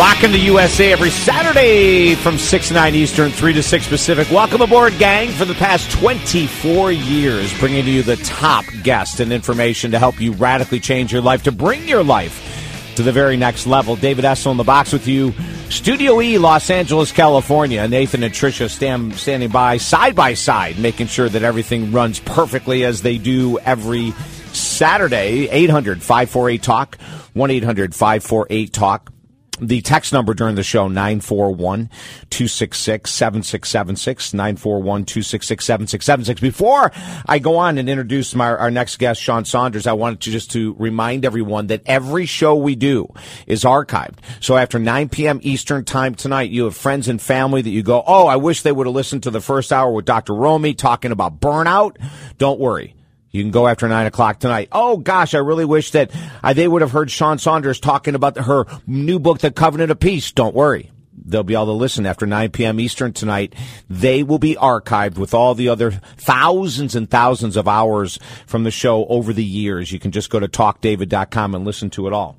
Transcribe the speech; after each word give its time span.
Rocking 0.00 0.32
the 0.32 0.38
USA 0.38 0.94
every 0.94 1.10
Saturday 1.10 2.14
from 2.14 2.38
6 2.38 2.68
to 2.68 2.72
9 2.72 2.94
Eastern, 2.94 3.30
3 3.30 3.52
to 3.52 3.62
6 3.62 3.88
Pacific. 3.88 4.30
Welcome 4.30 4.62
aboard, 4.62 4.96
gang, 4.96 5.28
for 5.28 5.44
the 5.44 5.52
past 5.52 5.90
24 5.90 6.90
years, 6.90 7.52
bringing 7.58 7.84
to 7.84 7.90
you 7.90 8.02
the 8.02 8.16
top 8.16 8.64
guests 8.82 9.20
and 9.20 9.30
information 9.30 9.90
to 9.90 9.98
help 9.98 10.18
you 10.18 10.32
radically 10.32 10.80
change 10.80 11.12
your 11.12 11.20
life, 11.20 11.42
to 11.42 11.52
bring 11.52 11.86
your 11.86 12.02
life 12.02 12.94
to 12.96 13.02
the 13.02 13.12
very 13.12 13.36
next 13.36 13.66
level. 13.66 13.94
David 13.94 14.24
Essel 14.24 14.52
in 14.52 14.56
the 14.56 14.64
box 14.64 14.90
with 14.90 15.06
you. 15.06 15.34
Studio 15.68 16.18
E, 16.22 16.38
Los 16.38 16.70
Angeles, 16.70 17.12
California. 17.12 17.86
Nathan 17.86 18.22
and 18.22 18.32
Tricia 18.32 18.70
stand, 18.70 19.16
standing 19.16 19.50
by, 19.50 19.76
side 19.76 20.16
by 20.16 20.32
side, 20.32 20.78
making 20.78 21.08
sure 21.08 21.28
that 21.28 21.42
everything 21.42 21.92
runs 21.92 22.20
perfectly 22.20 22.86
as 22.86 23.02
they 23.02 23.18
do 23.18 23.58
every 23.58 24.12
Saturday. 24.54 25.46
800 25.50 26.00
548 26.02 26.62
Talk, 26.62 26.98
1 27.34 27.50
800 27.50 27.94
548 27.94 28.72
Talk. 28.72 29.12
The 29.60 29.82
text 29.82 30.12
number 30.12 30.32
during 30.32 30.54
the 30.54 30.62
show, 30.62 30.88
941 30.88 31.90
266 32.30 33.10
7676. 33.10 34.34
941 34.34 35.04
266 35.04 35.64
7676. 35.64 36.40
Before 36.40 36.90
I 37.26 37.38
go 37.38 37.56
on 37.56 37.76
and 37.78 37.88
introduce 37.88 38.34
my, 38.34 38.48
our 38.48 38.70
next 38.70 38.98
guest, 38.98 39.20
Sean 39.20 39.44
Saunders, 39.44 39.86
I 39.86 39.92
wanted 39.92 40.20
to 40.22 40.30
just 40.30 40.50
to 40.52 40.74
remind 40.78 41.24
everyone 41.24 41.66
that 41.68 41.82
every 41.84 42.26
show 42.26 42.54
we 42.54 42.74
do 42.74 43.12
is 43.46 43.64
archived. 43.64 44.18
So 44.40 44.56
after 44.56 44.78
9 44.78 45.08
p.m. 45.10 45.40
Eastern 45.42 45.84
time 45.84 46.14
tonight, 46.14 46.50
you 46.50 46.64
have 46.64 46.76
friends 46.76 47.08
and 47.08 47.20
family 47.20 47.60
that 47.60 47.70
you 47.70 47.82
go, 47.82 48.02
oh, 48.06 48.26
I 48.26 48.36
wish 48.36 48.62
they 48.62 48.72
would 48.72 48.86
have 48.86 48.94
listened 48.94 49.24
to 49.24 49.30
the 49.30 49.40
first 49.40 49.72
hour 49.72 49.92
with 49.92 50.06
Dr. 50.06 50.34
Romy 50.34 50.74
talking 50.74 51.12
about 51.12 51.40
burnout. 51.40 51.96
Don't 52.38 52.60
worry. 52.60 52.94
You 53.30 53.42
can 53.42 53.52
go 53.52 53.68
after 53.68 53.86
nine 53.86 54.06
o'clock 54.06 54.40
tonight. 54.40 54.68
Oh 54.72 54.96
gosh, 54.96 55.34
I 55.34 55.38
really 55.38 55.64
wish 55.64 55.92
that 55.92 56.10
they 56.54 56.66
would 56.66 56.82
have 56.82 56.90
heard 56.90 57.10
Sean 57.10 57.38
Saunders 57.38 57.78
talking 57.78 58.14
about 58.14 58.36
her 58.36 58.66
new 58.86 59.18
book, 59.18 59.38
The 59.38 59.50
Covenant 59.50 59.90
of 59.90 60.00
Peace. 60.00 60.32
Don't 60.32 60.54
worry. 60.54 60.90
They'll 61.12 61.44
be 61.44 61.54
able 61.54 61.66
to 61.66 61.72
listen 61.72 62.06
after 62.06 62.26
9 62.26 62.50
p.m. 62.50 62.80
Eastern 62.80 63.12
tonight. 63.12 63.54
They 63.88 64.22
will 64.22 64.38
be 64.38 64.56
archived 64.56 65.16
with 65.16 65.32
all 65.32 65.54
the 65.54 65.68
other 65.68 65.92
thousands 66.16 66.96
and 66.96 67.08
thousands 67.08 67.56
of 67.56 67.68
hours 67.68 68.18
from 68.46 68.64
the 68.64 68.70
show 68.70 69.06
over 69.06 69.32
the 69.32 69.44
years. 69.44 69.92
You 69.92 70.00
can 70.00 70.10
just 70.10 70.30
go 70.30 70.40
to 70.40 70.48
talkdavid.com 70.48 71.54
and 71.54 71.64
listen 71.64 71.90
to 71.90 72.08
it 72.08 72.12
all. 72.12 72.36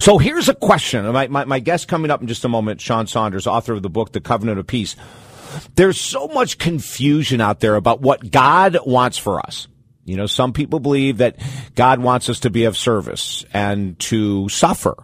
So 0.00 0.18
here's 0.18 0.48
a 0.48 0.54
question. 0.54 1.06
My, 1.12 1.28
my, 1.28 1.44
my 1.44 1.58
guest 1.60 1.88
coming 1.88 2.10
up 2.10 2.20
in 2.20 2.26
just 2.26 2.44
a 2.44 2.48
moment, 2.48 2.80
Sean 2.80 3.06
Saunders, 3.06 3.46
author 3.46 3.74
of 3.74 3.82
the 3.82 3.90
book, 3.90 4.12
The 4.12 4.20
Covenant 4.20 4.58
of 4.58 4.66
Peace. 4.66 4.96
There's 5.74 6.00
so 6.00 6.28
much 6.28 6.58
confusion 6.58 7.40
out 7.40 7.60
there 7.60 7.76
about 7.76 8.00
what 8.00 8.30
God 8.30 8.78
wants 8.86 9.18
for 9.18 9.40
us. 9.40 9.68
You 10.04 10.16
know, 10.16 10.26
some 10.26 10.52
people 10.52 10.80
believe 10.80 11.18
that 11.18 11.36
God 11.74 12.00
wants 12.00 12.28
us 12.28 12.40
to 12.40 12.50
be 12.50 12.64
of 12.64 12.76
service 12.76 13.44
and 13.52 13.98
to 14.00 14.48
suffer. 14.48 14.96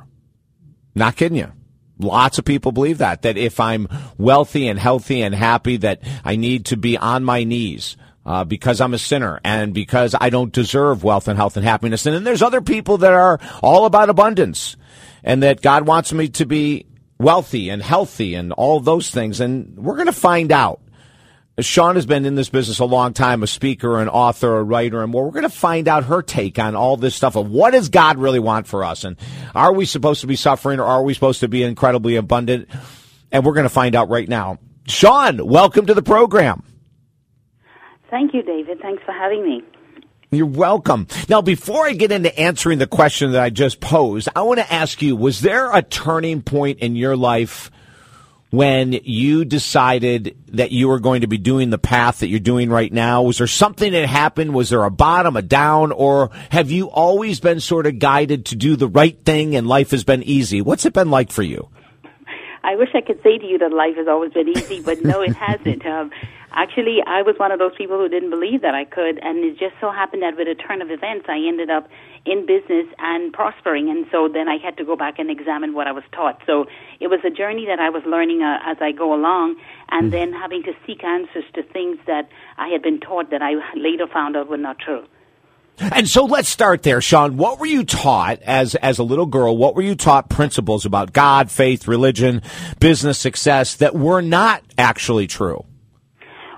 Not 0.94 1.16
kidding 1.16 1.38
you. 1.38 1.52
Lots 2.00 2.38
of 2.38 2.44
people 2.44 2.72
believe 2.72 2.98
that, 2.98 3.22
that 3.22 3.36
if 3.36 3.60
I'm 3.60 3.88
wealthy 4.16 4.68
and 4.68 4.78
healthy 4.78 5.22
and 5.22 5.34
happy, 5.34 5.76
that 5.78 6.00
I 6.24 6.36
need 6.36 6.66
to 6.66 6.76
be 6.76 6.96
on 6.96 7.24
my 7.24 7.44
knees. 7.44 7.96
Uh, 8.26 8.44
because 8.44 8.78
I'm 8.82 8.92
a 8.92 8.98
sinner 8.98 9.40
and 9.42 9.72
because 9.72 10.14
I 10.20 10.28
don't 10.28 10.52
deserve 10.52 11.02
wealth 11.02 11.28
and 11.28 11.38
health 11.38 11.56
and 11.56 11.64
happiness. 11.64 12.04
And 12.04 12.14
then 12.14 12.24
there's 12.24 12.42
other 12.42 12.60
people 12.60 12.98
that 12.98 13.14
are 13.14 13.40
all 13.62 13.86
about 13.86 14.10
abundance 14.10 14.76
and 15.24 15.42
that 15.42 15.62
God 15.62 15.86
wants 15.86 16.12
me 16.12 16.28
to 16.30 16.44
be 16.44 16.84
wealthy 17.18 17.70
and 17.70 17.80
healthy 17.80 18.34
and 18.34 18.52
all 18.52 18.80
those 18.80 19.10
things. 19.10 19.40
And 19.40 19.78
we're 19.78 19.94
going 19.94 20.06
to 20.06 20.12
find 20.12 20.52
out 20.52 20.82
Sean 21.60 21.96
has 21.96 22.06
been 22.06 22.24
in 22.24 22.34
this 22.34 22.48
business 22.48 22.78
a 22.78 22.84
long 22.84 23.12
time, 23.12 23.42
a 23.42 23.46
speaker, 23.46 24.00
an 24.00 24.08
author, 24.08 24.58
a 24.58 24.62
writer, 24.62 25.02
and 25.02 25.10
more. 25.10 25.24
We're 25.24 25.32
going 25.32 25.42
to 25.42 25.48
find 25.48 25.88
out 25.88 26.04
her 26.04 26.22
take 26.22 26.58
on 26.58 26.76
all 26.76 26.96
this 26.96 27.14
stuff 27.14 27.36
of 27.36 27.50
what 27.50 27.72
does 27.72 27.88
God 27.88 28.18
really 28.18 28.38
want 28.38 28.66
for 28.66 28.84
us, 28.84 29.04
and 29.04 29.16
are 29.54 29.72
we 29.72 29.84
supposed 29.84 30.20
to 30.20 30.26
be 30.26 30.36
suffering, 30.36 30.78
or 30.78 30.84
are 30.84 31.02
we 31.02 31.14
supposed 31.14 31.40
to 31.40 31.48
be 31.48 31.62
incredibly 31.62 32.16
abundant? 32.16 32.68
And 33.32 33.44
we're 33.44 33.54
going 33.54 33.64
to 33.64 33.70
find 33.70 33.94
out 33.94 34.08
right 34.08 34.28
now. 34.28 34.58
Sean, 34.86 35.46
welcome 35.46 35.86
to 35.86 35.94
the 35.94 36.02
program. 36.02 36.62
Thank 38.10 38.32
you, 38.34 38.42
David. 38.42 38.80
Thanks 38.80 39.02
for 39.04 39.12
having 39.12 39.44
me. 39.44 39.62
You're 40.30 40.46
welcome. 40.46 41.06
Now, 41.28 41.40
before 41.40 41.86
I 41.86 41.94
get 41.94 42.12
into 42.12 42.38
answering 42.38 42.78
the 42.78 42.86
question 42.86 43.32
that 43.32 43.42
I 43.42 43.50
just 43.50 43.80
posed, 43.80 44.28
I 44.36 44.42
want 44.42 44.60
to 44.60 44.72
ask 44.72 45.00
you, 45.00 45.16
was 45.16 45.40
there 45.40 45.74
a 45.74 45.82
turning 45.82 46.42
point 46.42 46.80
in 46.80 46.96
your 46.96 47.16
life 47.16 47.70
when 48.50 48.92
you 49.04 49.44
decided 49.44 50.36
that 50.48 50.72
you 50.72 50.88
were 50.88 51.00
going 51.00 51.20
to 51.20 51.26
be 51.26 51.38
doing 51.38 51.70
the 51.70 51.78
path 51.78 52.20
that 52.20 52.28
you're 52.28 52.40
doing 52.40 52.70
right 52.70 52.92
now? 52.92 53.22
Was 53.22 53.38
there 53.38 53.46
something 53.46 53.92
that 53.92 54.06
happened? 54.06 54.54
Was 54.54 54.70
there 54.70 54.84
a 54.84 54.90
bottom, 54.90 55.36
a 55.36 55.42
down, 55.42 55.92
or 55.92 56.30
have 56.50 56.70
you 56.70 56.88
always 56.90 57.40
been 57.40 57.60
sort 57.60 57.86
of 57.86 57.98
guided 57.98 58.46
to 58.46 58.56
do 58.56 58.76
the 58.76 58.88
right 58.88 59.18
thing 59.24 59.54
and 59.54 59.66
life 59.66 59.90
has 59.90 60.04
been 60.04 60.22
easy? 60.22 60.62
What's 60.62 60.86
it 60.86 60.94
been 60.94 61.10
like 61.10 61.30
for 61.30 61.42
you? 61.42 61.68
I 62.64 62.76
wish 62.76 62.90
I 62.94 63.00
could 63.00 63.22
say 63.22 63.38
to 63.38 63.46
you 63.46 63.58
that 63.58 63.72
life 63.72 63.96
has 63.96 64.08
always 64.08 64.32
been 64.32 64.48
easy, 64.48 64.80
but 64.80 65.02
no, 65.04 65.20
it 65.20 65.34
hasn't. 65.48 65.84
Um, 65.86 66.10
actually, 66.52 67.02
I 67.06 67.22
was 67.22 67.36
one 67.38 67.52
of 67.52 67.58
those 67.58 67.74
people 67.76 67.98
who 67.98 68.08
didn't 68.08 68.30
believe 68.30 68.62
that 68.62 68.74
I 68.74 68.84
could, 68.84 69.18
and 69.18 69.44
it 69.44 69.58
just 69.58 69.74
so 69.80 69.90
happened 69.90 70.22
that 70.22 70.36
with 70.36 70.48
a 70.48 70.54
turn 70.54 70.82
of 70.82 70.90
events, 70.90 71.26
I 71.28 71.36
ended 71.36 71.70
up 71.70 71.88
in 72.24 72.46
business 72.46 72.86
and 72.98 73.32
prospering. 73.32 73.88
And 73.88 74.06
so 74.10 74.28
then 74.28 74.48
I 74.48 74.58
had 74.58 74.76
to 74.78 74.84
go 74.84 74.96
back 74.96 75.18
and 75.18 75.30
examine 75.30 75.72
what 75.72 75.86
I 75.86 75.92
was 75.92 76.04
taught. 76.12 76.42
So 76.46 76.66
it 77.00 77.08
was 77.08 77.20
a 77.24 77.30
journey 77.30 77.66
that 77.66 77.78
I 77.78 77.90
was 77.90 78.02
learning 78.04 78.42
uh, 78.42 78.58
as 78.64 78.76
I 78.80 78.92
go 78.92 79.14
along, 79.14 79.56
and 79.90 80.08
mm. 80.08 80.10
then 80.10 80.32
having 80.32 80.62
to 80.64 80.72
seek 80.86 81.04
answers 81.04 81.44
to 81.54 81.62
things 81.62 81.98
that 82.06 82.28
I 82.56 82.68
had 82.68 82.82
been 82.82 83.00
taught 83.00 83.30
that 83.30 83.42
I 83.42 83.54
later 83.76 84.06
found 84.06 84.36
out 84.36 84.48
were 84.48 84.56
not 84.56 84.78
true. 84.78 85.04
And 85.80 86.08
so 86.08 86.24
let's 86.24 86.48
start 86.48 86.82
there, 86.82 87.00
Sean. 87.00 87.36
What 87.36 87.58
were 87.58 87.66
you 87.66 87.84
taught 87.84 88.42
as 88.42 88.74
as 88.76 88.98
a 88.98 89.04
little 89.04 89.26
girl? 89.26 89.56
What 89.56 89.74
were 89.74 89.82
you 89.82 89.94
taught 89.94 90.28
principles 90.28 90.84
about 90.84 91.12
God, 91.12 91.50
faith, 91.50 91.86
religion, 91.86 92.42
business 92.80 93.18
success 93.18 93.76
that 93.76 93.94
were 93.94 94.20
not 94.20 94.62
actually 94.76 95.26
true? 95.26 95.64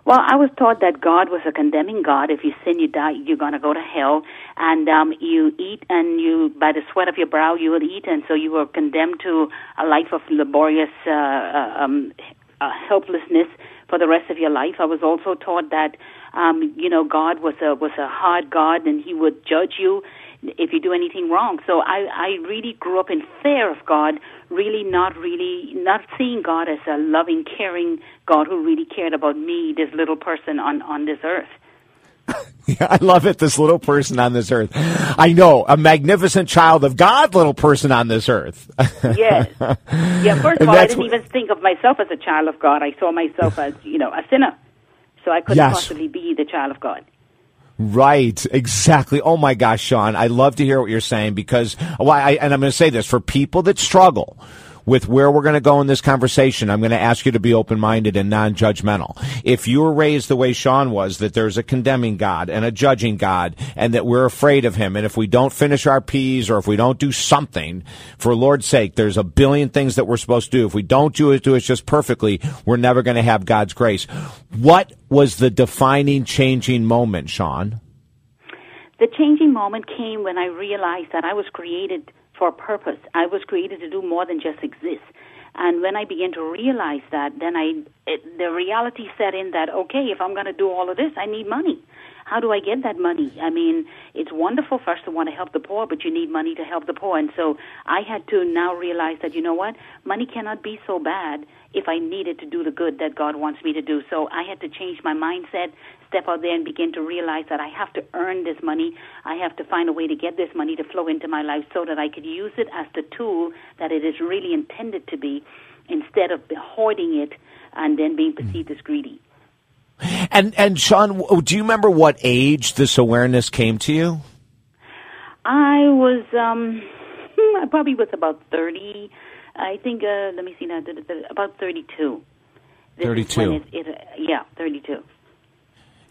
Well, 0.07 0.19
I 0.21 0.37
was 0.37 0.51
taught 0.59 0.81
that 0.81 1.01
God 1.01 1.29
was 1.29 1.43
a 1.47 1.53
condemning 1.53 2.03
God. 2.03 2.31
If 2.31 2.43
you 2.43 2.53
sin, 2.65 2.81
you 2.81 2.89
die. 2.89 3.13
You're 3.25 3.37
going 3.37 3.53
to 3.53 3.59
go 3.59 3.75
to 3.75 3.81
hell, 3.81 4.23
and 4.57 4.89
um, 4.89 5.13
you 5.21 5.55
eat, 5.59 5.85
and 5.89 6.21
you 6.21 6.53
by 6.59 6.73
the 6.73 6.81
sweat 6.93 7.09
of 7.09 7.17
your 7.17 7.27
brow 7.27 7.55
you 7.55 7.71
will 7.71 7.83
eat, 7.83 8.07
and 8.07 8.23
so 8.27 8.35
you 8.35 8.51
were 8.51 8.67
condemned 8.67 9.21
to 9.23 9.49
a 9.79 9.87
life 9.87 10.13
of 10.13 10.23
laborious 10.31 10.91
uh, 11.07 11.11
uh 11.11 11.85
um, 11.85 12.13
uh, 12.61 12.71
helplessness 12.89 13.47
for 13.89 13.99
the 13.99 14.09
rest 14.09 14.31
of 14.31 14.39
your 14.39 14.51
life. 14.51 14.77
I 14.79 14.85
was 14.85 15.01
also 15.03 15.35
taught 15.35 15.71
that 15.71 15.97
um, 16.35 16.75
you 16.77 16.89
know 16.89 17.05
God 17.05 17.41
was 17.41 17.55
a 17.63 17.75
was 17.75 17.93
a 17.99 18.09
hard 18.09 18.51
God, 18.51 18.87
and 18.87 19.03
He 19.03 19.15
would 19.15 19.45
judge 19.47 19.75
you 19.79 20.03
if 20.43 20.73
you 20.73 20.81
do 20.81 20.93
anything 20.93 21.29
wrong. 21.31 21.59
So 21.67 21.81
I, 21.81 22.09
I 22.13 22.29
really 22.49 22.75
grew 22.81 22.99
up 22.99 23.11
in 23.11 23.23
fear 23.43 23.71
of 23.71 23.85
God, 23.85 24.15
really 24.49 24.85
not 24.85 25.17
really 25.17 25.73
not 25.75 26.01
seeing 26.17 26.43
God 26.43 26.69
as 26.69 26.79
a 26.87 26.97
loving, 26.97 27.45
caring 27.45 28.01
God 28.27 28.47
who 28.47 28.65
really 28.65 28.87
cared 28.87 29.13
about 29.13 29.37
me, 29.37 29.75
this 29.77 29.93
little 29.95 30.17
person 30.17 30.59
on 30.59 30.83
on 30.83 31.07
this 31.07 31.19
earth. 31.25 31.49
Yeah, 32.67 32.87
I 32.89 32.99
love 33.01 33.27
it. 33.27 33.39
This 33.39 33.59
little 33.59 33.81
person 33.81 34.21
on 34.21 34.33
this 34.33 34.53
earth. 34.53 34.71
I 34.75 35.33
know 35.33 35.65
a 35.67 35.77
magnificent 35.77 36.49
child 36.49 36.85
of 36.85 36.97
God, 36.97 37.35
little 37.35 37.55
person 37.55 37.91
on 37.91 38.07
this 38.07 38.29
earth. 38.29 38.71
yes. 39.03 39.49
Yeah. 39.59 40.41
First 40.41 40.61
of 40.61 40.69
all, 40.69 40.77
I 40.77 40.87
didn't 40.87 41.03
even 41.03 41.23
think 41.25 41.51
of 41.51 41.61
myself 41.63 41.99
as 41.99 42.07
a 42.13 42.17
child 42.17 42.47
of 42.47 42.61
God. 42.61 42.83
I 42.83 42.95
saw 43.01 43.11
myself 43.11 43.59
as 43.59 43.75
you 43.83 43.99
know 43.99 44.13
a 44.13 44.23
sinner, 44.31 44.57
so 45.25 45.31
I 45.31 45.41
couldn't 45.41 45.59
yes. 45.59 45.73
possibly 45.75 46.09
be 46.09 46.35
the 46.37 46.45
child 46.45 46.71
of 46.71 46.81
God. 46.81 47.05
Right, 47.79 48.45
exactly. 48.51 49.23
Oh 49.23 49.39
my 49.39 49.55
gosh, 49.55 49.81
Sean, 49.81 50.15
I 50.15 50.27
love 50.27 50.57
to 50.57 50.65
hear 50.65 50.81
what 50.81 50.91
you're 50.91 51.01
saying 51.01 51.35
because 51.35 51.75
why? 51.97 52.21
I, 52.21 52.31
and 52.33 52.53
I'm 52.53 52.61
going 52.61 52.71
to 52.71 52.77
say 52.77 52.91
this 52.91 53.07
for 53.07 53.21
people 53.21 53.63
that 53.63 53.79
struggle 53.79 54.39
with 54.87 55.09
where 55.09 55.31
we're 55.31 55.43
going 55.43 55.55
to 55.55 55.61
go 55.61 55.81
in 55.81 55.87
this 55.87 56.01
conversation, 56.01 56.71
I'm 56.71 56.81
going 56.81 56.91
to 56.91 56.99
ask 56.99 57.27
you 57.27 57.33
to 57.33 57.41
be 57.41 57.55
open 57.55 57.79
minded 57.79 58.17
and 58.17 58.31
non 58.31 58.55
judgmental. 58.55 59.17
If 59.45 59.69
you 59.69 59.81
were 59.81 59.93
raised 59.93 60.29
the 60.29 60.37
way 60.37 60.53
Sean 60.53 60.91
was, 60.91 61.19
that 61.19 61.35
there's 61.35 61.59
a 61.59 61.63
condemning 61.63 62.17
God 62.17 62.51
and 62.51 62.65
a 62.65 62.71
judging 62.71 63.17
God, 63.17 63.57
and 63.77 63.95
that 63.95 64.07
we're 64.07 64.25
afraid 64.25 64.65
of 64.65 64.77
him, 64.77 64.97
and 64.97 65.07
if 65.07 65.17
we 65.17 65.27
don't 65.27 65.53
finish 65.53 65.87
our 65.87 66.01
P's 66.01 66.51
or 66.51 66.59
if 66.59 66.67
we 66.67 66.77
don't 66.77 66.99
do 66.99 67.13
something, 67.13 67.85
for 68.19 68.35
Lord's 68.35 68.67
sake, 68.67 68.95
there's 68.95 69.17
a 69.17 69.25
billion 69.25 69.69
things 69.69 69.97
that 69.97 70.07
we're 70.07 70.17
supposed 70.17 70.51
to 70.51 70.59
do. 70.59 70.67
If 70.67 70.75
we 70.75 70.83
don't 70.83 71.15
do 71.15 71.33
it, 71.33 71.43
do 71.43 71.55
it 71.55 71.61
just 71.61 71.87
perfectly, 71.87 72.41
we're 72.65 72.77
never 72.77 73.03
going 73.03 73.17
to 73.17 73.23
have 73.23 73.45
God's 73.45 73.73
grace. 73.73 74.05
What 74.57 74.93
was 75.09 75.37
the 75.37 75.51
defining, 75.51 76.25
changing 76.25 76.85
moment, 76.85 77.31
Sean? 77.31 77.81
The 78.99 79.09
changing 79.17 79.53
moment 79.53 79.87
came 79.87 80.25
when 80.25 80.37
I 80.37 80.47
realized 80.47 81.13
that 81.13 81.25
I 81.25 81.33
was 81.33 81.47
created 81.53 82.11
for 82.41 82.49
a 82.49 82.53
purpose. 82.53 82.99
I 83.15 83.27
was 83.27 83.43
created 83.47 83.81
to 83.81 83.91
do 83.91 84.03
more 84.03 84.27
than 84.27 84.41
just 84.41 84.65
exist. 84.65 85.05
And 85.55 85.83
when 85.83 85.95
I 85.95 86.05
began 86.05 86.33
to 86.33 86.43
realize 86.43 87.03
that, 87.11 87.33
then 87.39 87.55
I 87.55 87.83
it, 88.07 88.39
the 88.39 88.51
reality 88.51 89.09
set 89.19 89.35
in 89.35 89.51
that 89.51 89.69
okay, 89.69 90.07
if 90.11 90.21
I'm 90.21 90.33
going 90.33 90.47
to 90.47 90.53
do 90.53 90.71
all 90.71 90.89
of 90.91 90.97
this, 90.97 91.13
I 91.17 91.27
need 91.27 91.47
money. 91.47 91.79
How 92.25 92.39
do 92.41 92.53
I 92.53 92.61
get 92.61 92.83
that 92.85 92.99
money? 92.99 93.37
I 93.43 93.51
mean, 93.51 93.87
it's 94.15 94.31
wonderful 94.33 94.81
us 94.87 94.99
to 95.05 95.11
want 95.11 95.29
to 95.29 95.35
help 95.35 95.53
the 95.53 95.59
poor, 95.59 95.87
but 95.87 96.05
you 96.05 96.15
need 96.15 96.31
money 96.31 96.55
to 96.55 96.63
help 96.63 96.87
the 96.87 96.95
poor. 96.95 97.19
And 97.19 97.31
so 97.37 97.59
I 97.87 98.01
had 98.09 98.27
to 98.29 98.45
now 98.45 98.75
realize 98.75 99.19
that 99.23 99.35
you 99.35 99.43
know 99.43 99.55
what, 99.55 99.75
money 100.05 100.27
cannot 100.27 100.63
be 100.63 100.79
so 100.87 101.01
bad 101.01 101.45
if 101.73 101.89
I 101.89 101.99
needed 101.99 102.39
to 102.41 102.47
do 102.47 102.65
the 102.65 102.71
good 102.71 102.99
that 102.99 103.15
God 103.15 103.37
wants 103.37 103.63
me 103.63 103.73
to 103.73 103.83
do. 103.83 104.03
So 104.11 104.29
I 104.33 104.43
had 104.43 104.61
to 104.61 104.69
change 104.69 105.01
my 105.05 105.15
mindset, 105.15 105.73
step 106.09 106.25
out 106.29 106.43
there 106.43 106.55
and 106.55 106.65
begin 106.65 106.93
to 106.95 107.01
realize 107.01 107.45
that 107.49 107.61
I 107.61 107.69
have 107.69 107.93
to 107.93 108.05
earn 108.15 108.45
this 108.45 108.57
money. 108.63 108.95
I 109.25 109.37
have 109.37 109.55
to 109.57 109.65
find 109.65 109.89
a 109.89 109.93
way 109.93 110.07
to 110.07 110.17
get 110.17 110.37
this 110.37 110.51
money 110.55 110.75
to 110.77 110.85
flow 110.85 111.07
into 111.07 111.29
my 111.29 111.43
life 111.43 111.65
so 111.73 111.85
that 111.85 111.99
I 111.99 112.09
could 112.09 112.25
use 112.25 112.53
it 112.57 112.69
as 112.75 112.87
the 112.95 113.03
tool 113.17 113.53
that 113.79 113.93
it 113.93 114.05
is 114.05 114.21
really 114.21 114.53
intended 114.53 115.07
to 115.09 115.17
be 115.17 115.45
instead 115.89 116.31
of 116.33 116.41
hoarding 116.59 117.21
it 117.21 117.39
and 117.75 117.99
then 117.99 118.17
being 118.17 118.33
perceived 118.33 118.71
as 118.71 118.79
greedy. 118.79 119.21
And 120.31 120.55
and 120.59 120.81
Sean, 120.81 121.23
do 121.45 121.55
you 121.55 121.63
remember 121.63 121.91
what 121.91 122.19
age 122.23 122.75
this 122.75 122.97
awareness 122.97 123.51
came 123.51 123.79
to 123.81 123.93
you? 123.93 124.21
I 125.45 125.89
was 125.89 126.25
um 126.33 126.83
I 127.63 127.67
probably 127.71 127.95
was 127.95 128.09
about 128.13 128.43
30 128.51 129.11
I 129.61 129.77
think 129.79 130.03
uh 130.03 130.33
let 130.35 130.45
me 130.45 130.55
see 130.59 130.67
now 130.67 130.81
about 131.31 131.59
32. 131.59 132.23
This 132.97 133.07
32. 133.07 133.53
It, 133.53 133.63
it, 133.73 133.89
uh, 133.89 134.05
yeah, 134.19 134.43
32. 134.57 135.03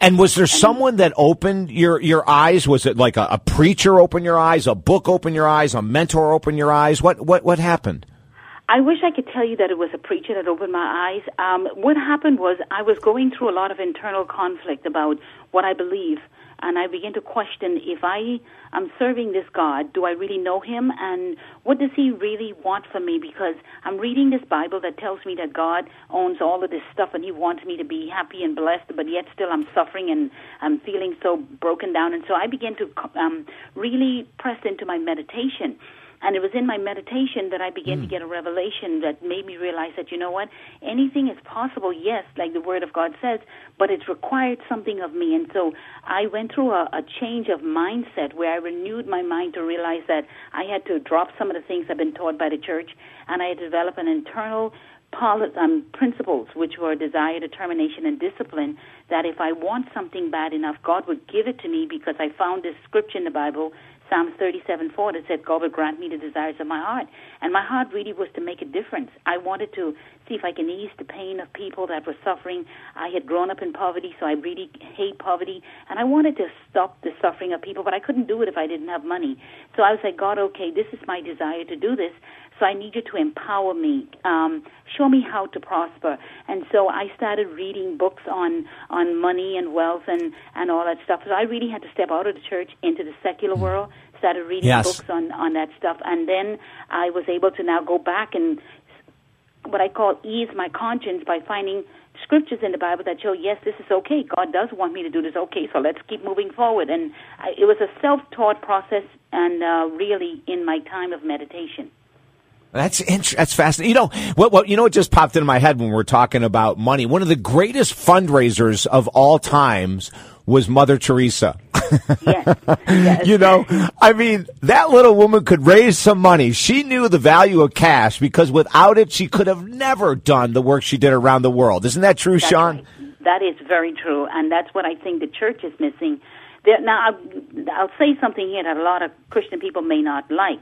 And 0.02 0.18
was 0.18 0.36
there 0.36 0.48
someone 0.48 0.96
that 0.98 1.12
opened 1.18 1.72
your, 1.72 2.02
your 2.02 2.28
eyes? 2.28 2.66
Was 2.68 2.86
it 2.86 2.96
like 2.96 3.18
a, 3.18 3.28
a 3.32 3.38
preacher 3.38 4.00
opened 4.00 4.24
your 4.24 4.38
eyes, 4.38 4.66
a 4.66 4.74
book 4.74 5.10
opened 5.10 5.36
your 5.36 5.48
eyes, 5.48 5.76
a 5.76 5.82
mentor 5.82 6.32
opened 6.32 6.58
your 6.58 6.72
eyes? 6.72 7.02
What, 7.02 7.20
what, 7.20 7.44
what 7.44 7.60
happened? 7.60 8.06
I 8.70 8.80
wish 8.80 9.00
I 9.04 9.12
could 9.12 9.28
tell 9.34 9.46
you 9.46 9.58
that 9.58 9.72
it 9.72 9.78
was 9.78 9.90
a 9.94 9.98
preacher 9.98 10.34
that 10.36 10.48
opened 10.48 10.72
my 10.72 11.12
eyes. 11.12 11.28
Um, 11.38 11.68
what 11.74 11.98
happened 11.98 12.40
was 12.40 12.58
I 12.72 12.82
was 12.82 12.98
going 13.00 13.32
through 13.32 13.50
a 13.50 13.56
lot 13.56 13.72
of 13.72 13.80
internal 13.80 14.24
conflict 14.24 14.86
about 14.86 15.18
what 15.52 15.66
I 15.66 15.74
believe 15.74 16.20
and 16.62 16.78
I 16.78 16.88
begin 16.88 17.14
to 17.14 17.22
question 17.22 17.80
if 17.82 18.04
I 18.04 18.40
am 18.74 18.92
serving 19.00 19.32
this 19.32 19.46
God, 19.54 19.94
do 19.94 20.06
I 20.06 20.12
really 20.12 20.38
know 20.38 20.60
Him, 20.60 20.92
and 21.00 21.38
what 21.64 21.80
does 21.80 21.92
He 21.96 22.12
really 22.12 22.54
want 22.64 22.86
from 22.92 23.06
me? 23.06 23.20
Because 23.22 23.56
I'm 23.84 23.98
reading 23.98 24.30
this 24.30 24.42
Bible 24.50 24.80
that 24.82 24.98
tells 24.98 25.20
me 25.26 25.36
that 25.36 25.54
God 25.54 25.90
owns 26.10 26.38
all 26.42 26.64
of 26.64 26.70
this 26.70 26.82
stuff 26.94 27.10
and 27.14 27.24
He 27.24 27.32
wants 27.32 27.64
me 27.66 27.78
to 27.78 27.84
be 27.84 28.10
happy 28.12 28.44
and 28.44 28.56
blessed, 28.56 28.96
but 28.96 29.10
yet 29.10 29.26
still 29.34 29.50
I'm 29.52 29.68
suffering 29.74 30.10
and 30.10 30.32
I'm 30.62 30.80
feeling 30.82 31.16
so 31.22 31.38
broken 31.60 31.94
down, 31.94 32.14
and 32.14 32.24
so 32.28 32.34
I 32.34 32.48
begin 32.48 32.76
to 32.78 32.90
um, 33.20 33.46
really 33.76 34.28
press 34.38 34.60
into 34.66 34.86
my 34.86 34.98
meditation 34.98 35.78
and 36.22 36.36
it 36.36 36.42
was 36.42 36.52
in 36.54 36.66
my 36.66 36.78
meditation 36.78 37.50
that 37.52 37.62
I 37.62 37.70
began 37.70 38.00
mm. 38.00 38.02
to 38.02 38.08
get 38.08 38.22
a 38.22 38.28
revelation 38.28 39.02
that 39.02 39.24
made 39.24 39.46
me 39.46 39.58
realize 39.58 39.92
that, 39.96 40.12
you 40.12 40.18
know 40.18 40.32
what, 40.32 40.50
anything 40.82 41.30
is 41.30 41.38
possible, 41.44 41.94
yes, 41.94 42.24
like 42.38 42.54
the 42.54 42.62
Word 42.62 42.84
of 42.84 42.92
God 42.92 43.12
says, 43.22 43.40
but 43.78 43.90
it's 43.90 44.08
required 44.08 44.60
something 44.68 45.02
of 45.02 45.14
me. 45.14 45.36
And 45.36 45.50
so 45.54 45.72
I 46.04 46.28
went 46.28 46.54
through 46.54 46.72
a, 46.72 46.90
a 46.92 47.02
change 47.20 47.48
of 47.48 47.62
mindset 47.62 48.34
where 48.34 48.52
I 48.52 48.58
renewed 48.58 49.08
my 49.08 49.22
mind 49.22 49.54
to 49.54 49.62
realize 49.62 50.04
that 50.08 50.26
I 50.54 50.64
had 50.64 50.86
to 50.88 51.00
drop 51.00 51.30
some 51.38 51.50
of 51.50 51.56
the 51.56 51.66
things 51.66 51.86
I've 51.90 51.98
been 51.98 52.14
taught 52.14 52.38
by 52.38 52.50
the 52.50 52.58
church, 52.58 52.92
and 53.28 53.42
I 53.42 53.48
had 53.48 53.60
to 53.60 53.66
develop 53.66 53.98
an 53.98 54.08
internal 54.08 54.74
um, 55.14 55.86
principles, 55.94 56.48
which 56.56 56.74
were 56.80 56.96
desire, 56.96 57.40
determination, 57.40 58.06
and 58.06 58.20
discipline, 58.20 58.78
that 59.10 59.26
if 59.26 59.40
I 59.40 59.52
want 59.52 59.88
something 59.94 60.30
bad 60.30 60.54
enough, 60.54 60.76
God 60.84 61.08
would 61.08 61.28
give 61.28 61.48
it 61.48 61.60
to 61.60 61.70
me 61.70 61.88
because 61.90 62.16
I 62.20 62.30
found 62.38 62.64
this 62.64 62.76
scripture 62.84 63.18
in 63.18 63.24
the 63.24 63.32
Bible 63.32 63.72
Psalms 64.10 64.34
37 64.40 64.92
4 64.96 65.14
that 65.14 65.24
said, 65.28 65.46
God 65.46 65.62
will 65.62 65.70
grant 65.70 66.00
me 66.00 66.10
the 66.10 66.18
desires 66.18 66.56
of 66.60 66.68
my 66.68 66.80
heart. 66.80 67.08
And 67.42 67.54
my 67.54 67.64
heart 67.64 67.90
really 67.94 68.14
was 68.14 68.28
to 68.36 68.42
make 68.42 68.62
a 68.62 68.66
difference. 68.66 69.10
I 69.26 69.38
wanted 69.38 69.74
to 69.76 69.94
see 70.28 70.36
if 70.36 70.44
I 70.44 70.52
can 70.52 70.70
ease 70.70 70.90
the 70.98 71.06
pain 71.06 71.40
of 71.40 71.52
people 71.54 71.88
that 71.88 72.06
were 72.06 72.16
suffering. 72.24 72.66
I 72.96 73.10
had 73.10 73.26
grown 73.26 73.52
up 73.52 73.62
in 73.62 73.74
poverty, 73.74 74.16
so 74.20 74.26
I 74.26 74.34
really 74.34 74.70
hate 74.96 75.20
poverty. 75.20 75.62
And 75.90 76.00
I 76.00 76.04
wanted 76.04 76.38
to 76.38 76.48
stop 76.70 77.02
the 77.02 77.12
suffering 77.22 77.54
of 77.54 77.62
people, 77.62 77.84
but 77.84 77.94
I 77.94 78.00
couldn't 78.00 78.28
do 78.28 78.42
it 78.42 78.50
if 78.50 78.58
I 78.58 78.68
didn't 78.68 78.88
have 78.90 79.04
money. 79.06 79.38
So 79.76 79.84
I 79.84 79.92
was 79.92 80.00
like, 80.04 80.18
God, 80.18 80.40
okay, 80.40 80.72
this 80.72 80.88
is 80.92 81.00
my 81.08 81.22
desire 81.22 81.64
to 81.66 81.76
do 81.76 81.96
this. 81.96 82.12
So 82.60 82.66
I 82.66 82.74
need 82.74 82.96
you 82.96 83.02
to 83.02 83.18
empower 83.18 83.74
me, 83.74 84.08
um, 84.26 84.64
show 84.98 85.08
me 85.08 85.22
how 85.22 85.46
to 85.48 85.60
prosper. 85.60 86.18
And 86.48 86.66
so 86.72 86.90
I 86.90 87.08
started 87.16 87.48
reading 87.48 87.98
books 87.98 88.24
on 88.30 88.68
on 88.90 89.20
money 89.20 89.58
and 89.58 89.74
wealth 89.74 90.04
and 90.08 90.34
and 90.56 90.70
all 90.70 90.86
that 90.86 90.98
stuff. 91.04 91.22
So 91.26 91.32
I 91.32 91.44
really 91.44 91.70
had 91.70 91.82
to 91.84 91.92
step 91.94 92.12
out 92.12 92.28
of 92.28 92.36
the 92.36 92.42
church 92.42 92.72
into 92.84 93.04
the 93.04 93.14
secular 93.24 93.56
mm. 93.56 93.62
world. 93.62 93.90
Started 94.18 94.44
reading 94.44 94.68
yes. 94.68 94.86
books 94.86 95.10
on 95.10 95.32
on 95.32 95.54
that 95.54 95.70
stuff, 95.78 95.98
and 96.04 96.28
then 96.28 96.60
I 96.90 97.10
was 97.10 97.24
able 97.30 97.52
to 97.52 97.64
now 97.64 97.82
go 97.82 97.98
back 97.98 98.36
and 98.36 98.60
what 99.66 99.82
I 99.82 99.88
call 99.88 100.20
ease 100.24 100.50
my 100.56 100.70
conscience 100.70 101.24
by 101.26 101.40
finding 101.48 101.84
scriptures 102.24 102.60
in 102.62 102.72
the 102.72 102.78
Bible 102.78 103.04
that 103.06 103.22
show, 103.22 103.34
yes, 103.34 103.58
this 103.64 103.76
is 103.80 103.86
okay. 103.92 104.24
God 104.24 104.52
does 104.52 104.70
want 104.74 104.94
me 104.94 105.04
to 105.04 105.10
do 105.10 105.22
this. 105.22 105.36
Okay, 105.36 105.70
so 105.72 105.80
let's 105.80 106.00
keep 106.08 106.24
moving 106.24 106.52
forward. 106.52 106.90
And 106.90 107.12
I, 107.38 107.50
it 107.58 107.66
was 107.66 107.78
a 107.80 107.88
self-taught 108.02 108.62
process, 108.62 109.04
and 109.32 109.64
uh, 109.64 109.96
really 109.96 110.42
in 110.48 110.66
my 110.66 110.80
time 110.80 111.14
of 111.14 111.24
meditation. 111.24 111.92
That's 112.72 113.02
int- 113.02 113.36
that's 113.36 113.54
fascinating. 113.54 113.90
You 113.90 114.02
know 114.02 114.08
what? 114.36 114.52
What 114.52 114.70
you 114.70 114.78
know? 114.78 114.84
What 114.84 114.94
just 114.94 115.12
popped 115.12 115.36
into 115.36 115.46
my 115.46 115.58
head 115.58 115.80
when 115.80 115.90
we're 115.90 116.04
talking 116.04 116.44
about 116.44 116.78
money. 116.78 117.06
One 117.06 117.22
of 117.22 117.28
the 117.28 117.36
greatest 117.36 117.96
fundraisers 117.96 118.86
of 118.86 119.08
all 119.10 119.40
times 119.40 120.12
was 120.46 120.70
Mother 120.70 120.98
Teresa. 120.98 121.58
yes. 122.22 122.58
yes. 122.88 123.28
you 123.28 123.38
know, 123.38 123.66
I 124.02 124.14
mean, 124.14 124.48
that 124.62 124.90
little 124.90 125.16
woman 125.16 125.46
could 125.46 125.66
raise 125.66 125.98
some 125.98 126.20
money. 126.20 126.52
She 126.52 126.84
knew 126.84 127.08
the 127.08 127.18
value 127.18 127.62
of 127.62 127.74
cash 127.74 128.20
because 128.20 128.52
without 128.52 128.98
it, 128.98 129.12
she 129.12 129.28
could 129.28 129.48
have 129.48 129.68
never 129.68 130.16
done 130.16 130.54
the 130.54 130.62
work 130.62 130.84
she 130.84 130.98
did 130.98 131.14
around 131.14 131.44
the 131.44 131.52
world. 131.52 131.86
Isn't 131.86 132.02
that 132.02 132.18
true, 132.18 132.40
that's 132.40 132.50
Sean? 132.50 132.76
Right. 132.78 132.86
That 133.24 133.42
is 133.42 133.56
very 133.68 133.94
true, 133.94 134.28
and 134.32 134.52
that's 134.52 134.74
what 134.74 134.86
I 134.86 134.96
think 134.96 135.20
the 135.20 135.28
church 135.28 135.64
is 135.64 135.74
missing. 135.80 136.20
There, 136.66 136.80
now, 136.82 137.10
I'll, 137.10 137.72
I'll 137.74 137.92
say 138.00 138.18
something 138.20 138.48
here 138.48 138.64
that 138.64 138.78
a 138.78 138.84
lot 138.84 139.02
of 139.02 139.12
Christian 139.30 139.60
people 139.60 139.82
may 139.82 140.02
not 140.02 140.30
like 140.32 140.60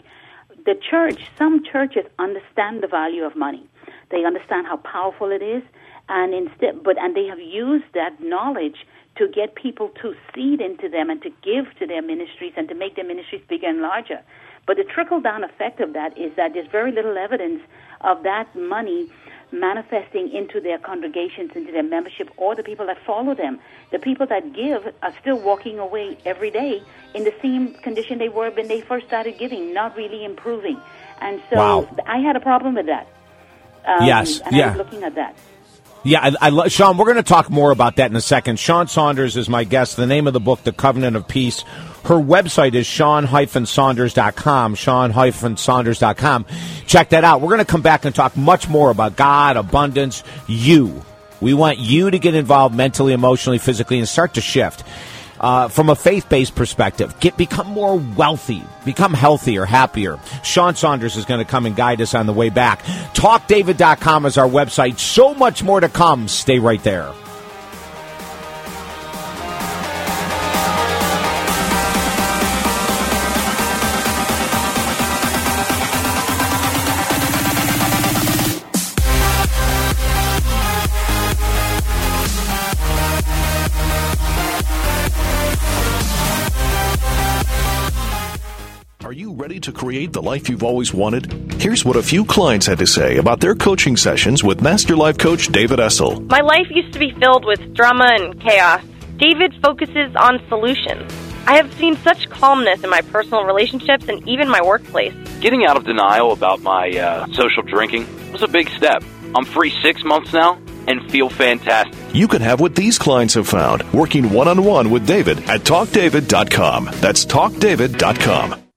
the 0.65 0.75
church, 0.75 1.27
some 1.37 1.63
churches 1.63 2.05
understand 2.19 2.81
the 2.83 2.87
value 2.87 3.23
of 3.23 3.35
money. 3.35 3.67
They 4.09 4.25
understand 4.25 4.67
how 4.67 4.77
powerful 4.77 5.31
it 5.31 5.41
is, 5.41 5.63
and 6.09 6.33
instead, 6.33 6.83
but 6.83 6.97
and 6.97 7.15
they 7.15 7.25
have 7.25 7.39
used 7.39 7.85
that 7.93 8.21
knowledge 8.21 8.85
to 9.17 9.27
get 9.27 9.55
people 9.55 9.89
to 10.01 10.15
seed 10.33 10.61
into 10.61 10.87
them 10.87 11.09
and 11.09 11.21
to 11.23 11.29
give 11.41 11.65
to 11.79 11.87
their 11.87 12.01
ministries 12.01 12.53
and 12.55 12.67
to 12.69 12.75
make 12.75 12.95
their 12.95 13.05
ministries 13.05 13.41
bigger 13.47 13.67
and 13.67 13.81
larger. 13.81 14.21
But 14.65 14.77
the 14.77 14.83
trickle 14.83 15.21
down 15.21 15.43
effect 15.43 15.79
of 15.79 15.93
that 15.93 16.17
is 16.17 16.35
that 16.35 16.53
there's 16.53 16.67
very 16.67 16.91
little 16.91 17.17
evidence 17.17 17.61
of 18.01 18.23
that 18.23 18.53
money 18.55 19.09
manifesting 19.51 20.29
into 20.33 20.59
their 20.59 20.77
congregations, 20.77 21.51
into 21.55 21.71
their 21.71 21.83
membership, 21.83 22.29
or 22.37 22.53
the 22.55 22.63
people 22.63 22.85
that 22.85 22.97
follow 23.05 23.33
them. 23.33 23.59
The 23.91 23.99
people 23.99 24.25
that 24.27 24.53
give 24.53 24.93
are 25.01 25.13
still 25.21 25.39
walking 25.39 25.79
away 25.79 26.17
every 26.25 26.51
day 26.51 26.81
in 27.13 27.23
the 27.23 27.33
same 27.41 27.73
condition 27.75 28.17
they 28.17 28.29
were 28.29 28.51
when 28.51 28.67
they 28.67 28.81
first 28.81 29.07
started 29.07 29.37
giving, 29.37 29.73
not 29.73 29.95
really 29.95 30.25
improving. 30.25 30.79
And 31.21 31.41
so 31.49 31.55
wow. 31.55 31.95
I 32.05 32.19
had 32.19 32.35
a 32.35 32.41
problem 32.41 32.75
with 32.75 32.87
that. 32.87 33.07
Um, 33.85 34.05
yes, 34.05 34.41
yeah. 34.51 34.65
I 34.65 34.67
was 34.69 34.77
looking 34.77 35.03
at 35.03 35.15
that. 35.15 35.35
Yeah, 36.03 36.19
I, 36.21 36.47
I 36.47 36.49
lo- 36.49 36.67
Sean, 36.67 36.97
we're 36.97 37.05
going 37.05 37.17
to 37.17 37.23
talk 37.23 37.49
more 37.49 37.71
about 37.71 37.95
that 37.97 38.11
in 38.11 38.15
a 38.15 38.21
second. 38.21 38.59
Sean 38.59 38.87
Saunders 38.87 39.35
is 39.35 39.49
my 39.49 39.63
guest. 39.63 39.97
The 39.97 40.05
name 40.05 40.27
of 40.27 40.33
the 40.33 40.39
book, 40.39 40.63
The 40.63 40.71
Covenant 40.71 41.15
of 41.15 41.27
Peace. 41.27 41.63
Her 42.03 42.15
website 42.15 42.75
is 42.75 42.87
sean-saunders.com, 42.87 44.75
sean-saunders.com. 44.75 46.45
Check 46.85 47.09
that 47.09 47.23
out. 47.25 47.41
We're 47.41 47.49
going 47.49 47.59
to 47.59 47.65
come 47.65 47.81
back 47.81 48.05
and 48.05 48.15
talk 48.15 48.37
much 48.37 48.69
more 48.69 48.89
about 48.89 49.17
God, 49.17 49.57
abundance, 49.57 50.23
you. 50.47 51.03
We 51.39 51.53
want 51.53 51.79
you 51.79 52.11
to 52.11 52.19
get 52.19 52.35
involved 52.35 52.75
mentally, 52.75 53.13
emotionally, 53.13 53.57
physically, 53.57 53.99
and 53.99 54.07
start 54.07 54.35
to 54.35 54.41
shift 54.41 54.83
uh, 55.39 55.67
from 55.67 55.89
a 55.89 55.95
faith-based 55.95 56.55
perspective. 56.55 57.19
Get 57.19 57.37
become 57.37 57.67
more 57.67 57.95
wealthy, 57.95 58.63
become 58.85 59.13
healthier, 59.13 59.65
happier. 59.65 60.17
Sean 60.43 60.75
Saunders 60.75 61.15
is 61.15 61.25
going 61.25 61.43
to 61.43 61.49
come 61.49 61.65
and 61.65 61.75
guide 61.75 62.01
us 62.01 62.15
on 62.15 62.25
the 62.25 62.33
way 62.33 62.49
back. 62.49 62.81
TalkDavid.com 63.13 64.25
is 64.25 64.37
our 64.37 64.47
website. 64.47 64.99
So 64.99 65.33
much 65.33 65.63
more 65.63 65.79
to 65.79 65.89
come. 65.89 66.27
Stay 66.27 66.59
right 66.59 66.83
there. 66.83 67.13
To 89.67 89.73
create 89.73 90.13
the 90.13 90.21
life 90.21 90.47
you've 90.49 90.63
always 90.63 90.93
wanted? 90.93 91.51
Here's 91.61 91.83
what 91.83 91.97
a 91.97 92.01
few 92.01 92.23
clients 92.23 92.65
had 92.65 92.79
to 92.79 92.87
say 92.87 93.17
about 93.17 93.41
their 93.41 93.53
coaching 93.53 93.97
sessions 93.97 94.41
with 94.41 94.61
Master 94.61 94.95
Life 94.95 95.17
Coach 95.17 95.49
David 95.49 95.79
Essel. 95.79 96.25
My 96.29 96.39
life 96.39 96.67
used 96.69 96.93
to 96.93 96.99
be 96.99 97.11
filled 97.19 97.45
with 97.45 97.73
drama 97.73 98.07
and 98.11 98.39
chaos. 98.41 98.81
David 99.17 99.53
focuses 99.61 100.15
on 100.15 100.41
solutions. 100.47 101.11
I 101.45 101.57
have 101.57 101.73
seen 101.73 101.97
such 101.97 102.29
calmness 102.29 102.81
in 102.83 102.89
my 102.89 103.01
personal 103.01 103.43
relationships 103.43 104.07
and 104.07 104.25
even 104.25 104.47
my 104.47 104.61
workplace. 104.61 105.13
Getting 105.41 105.65
out 105.65 105.75
of 105.75 105.83
denial 105.83 106.31
about 106.31 106.61
my 106.61 106.89
uh, 106.91 107.27
social 107.33 107.63
drinking 107.63 108.07
was 108.31 108.43
a 108.43 108.47
big 108.47 108.69
step. 108.69 109.03
I'm 109.35 109.43
free 109.43 109.73
six 109.81 110.03
months 110.05 110.31
now 110.31 110.61
and 110.87 111.11
feel 111.11 111.29
fantastic. 111.29 111.93
You 112.13 112.29
can 112.29 112.41
have 112.41 112.61
what 112.61 112.75
these 112.75 112.97
clients 112.97 113.33
have 113.33 113.49
found 113.49 113.83
working 113.91 114.31
one 114.31 114.47
on 114.47 114.63
one 114.63 114.89
with 114.89 115.05
David 115.05 115.39
at 115.49 115.61
talkdavid.com. 115.61 116.89
That's 117.01 117.25
talkdavid.com. 117.25 118.66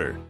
order. 0.00 0.29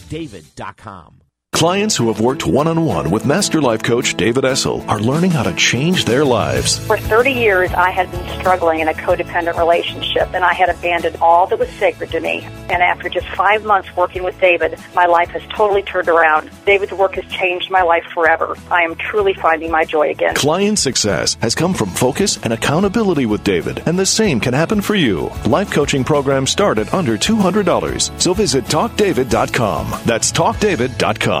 talkdavid.com. 0.09 1.20
Clients 1.53 1.95
who 1.95 2.07
have 2.07 2.19
worked 2.19 2.47
one 2.47 2.65
on 2.65 2.85
one 2.85 3.11
with 3.11 3.23
Master 3.23 3.61
Life 3.61 3.83
Coach 3.83 4.17
David 4.17 4.45
Essel 4.45 4.87
are 4.87 4.99
learning 4.99 5.29
how 5.29 5.43
to 5.43 5.53
change 5.53 6.05
their 6.05 6.25
lives. 6.25 6.79
For 6.87 6.97
30 6.97 7.33
years, 7.33 7.71
I 7.73 7.91
had 7.91 8.09
been 8.09 8.39
struggling 8.39 8.79
in 8.79 8.87
a 8.87 8.93
codependent 8.93 9.59
relationship, 9.59 10.33
and 10.33 10.43
I 10.43 10.53
had 10.53 10.69
abandoned 10.69 11.17
all 11.21 11.45
that 11.47 11.59
was 11.59 11.69
sacred 11.73 12.09
to 12.11 12.19
me. 12.19 12.47
And 12.71 12.81
after 12.81 13.09
just 13.09 13.27
five 13.35 13.63
months 13.63 13.95
working 13.95 14.23
with 14.23 14.39
David, 14.39 14.79
my 14.95 15.05
life 15.05 15.29
has 15.31 15.43
totally 15.55 15.83
turned 15.83 16.09
around. 16.09 16.49
David's 16.65 16.93
work 16.93 17.13
has 17.13 17.25
changed 17.31 17.69
my 17.69 17.83
life 17.83 18.05
forever. 18.11 18.57
I 18.71 18.81
am 18.81 18.95
truly 18.95 19.35
finding 19.35 19.69
my 19.69 19.85
joy 19.85 20.09
again. 20.09 20.33
Client 20.33 20.79
success 20.79 21.35
has 21.41 21.53
come 21.53 21.75
from 21.75 21.89
focus 21.89 22.39
and 22.43 22.53
accountability 22.53 23.27
with 23.27 23.43
David, 23.43 23.83
and 23.85 23.99
the 23.99 24.05
same 24.07 24.39
can 24.39 24.55
happen 24.55 24.81
for 24.81 24.95
you. 24.95 25.29
Life 25.45 25.69
coaching 25.69 26.03
programs 26.05 26.49
start 26.49 26.79
at 26.79 26.91
under 26.91 27.19
$200, 27.19 28.19
so 28.19 28.33
visit 28.33 28.63
talkdavid.com. 28.65 29.93
That's 30.07 30.31
talkdavid.com. 30.31 31.40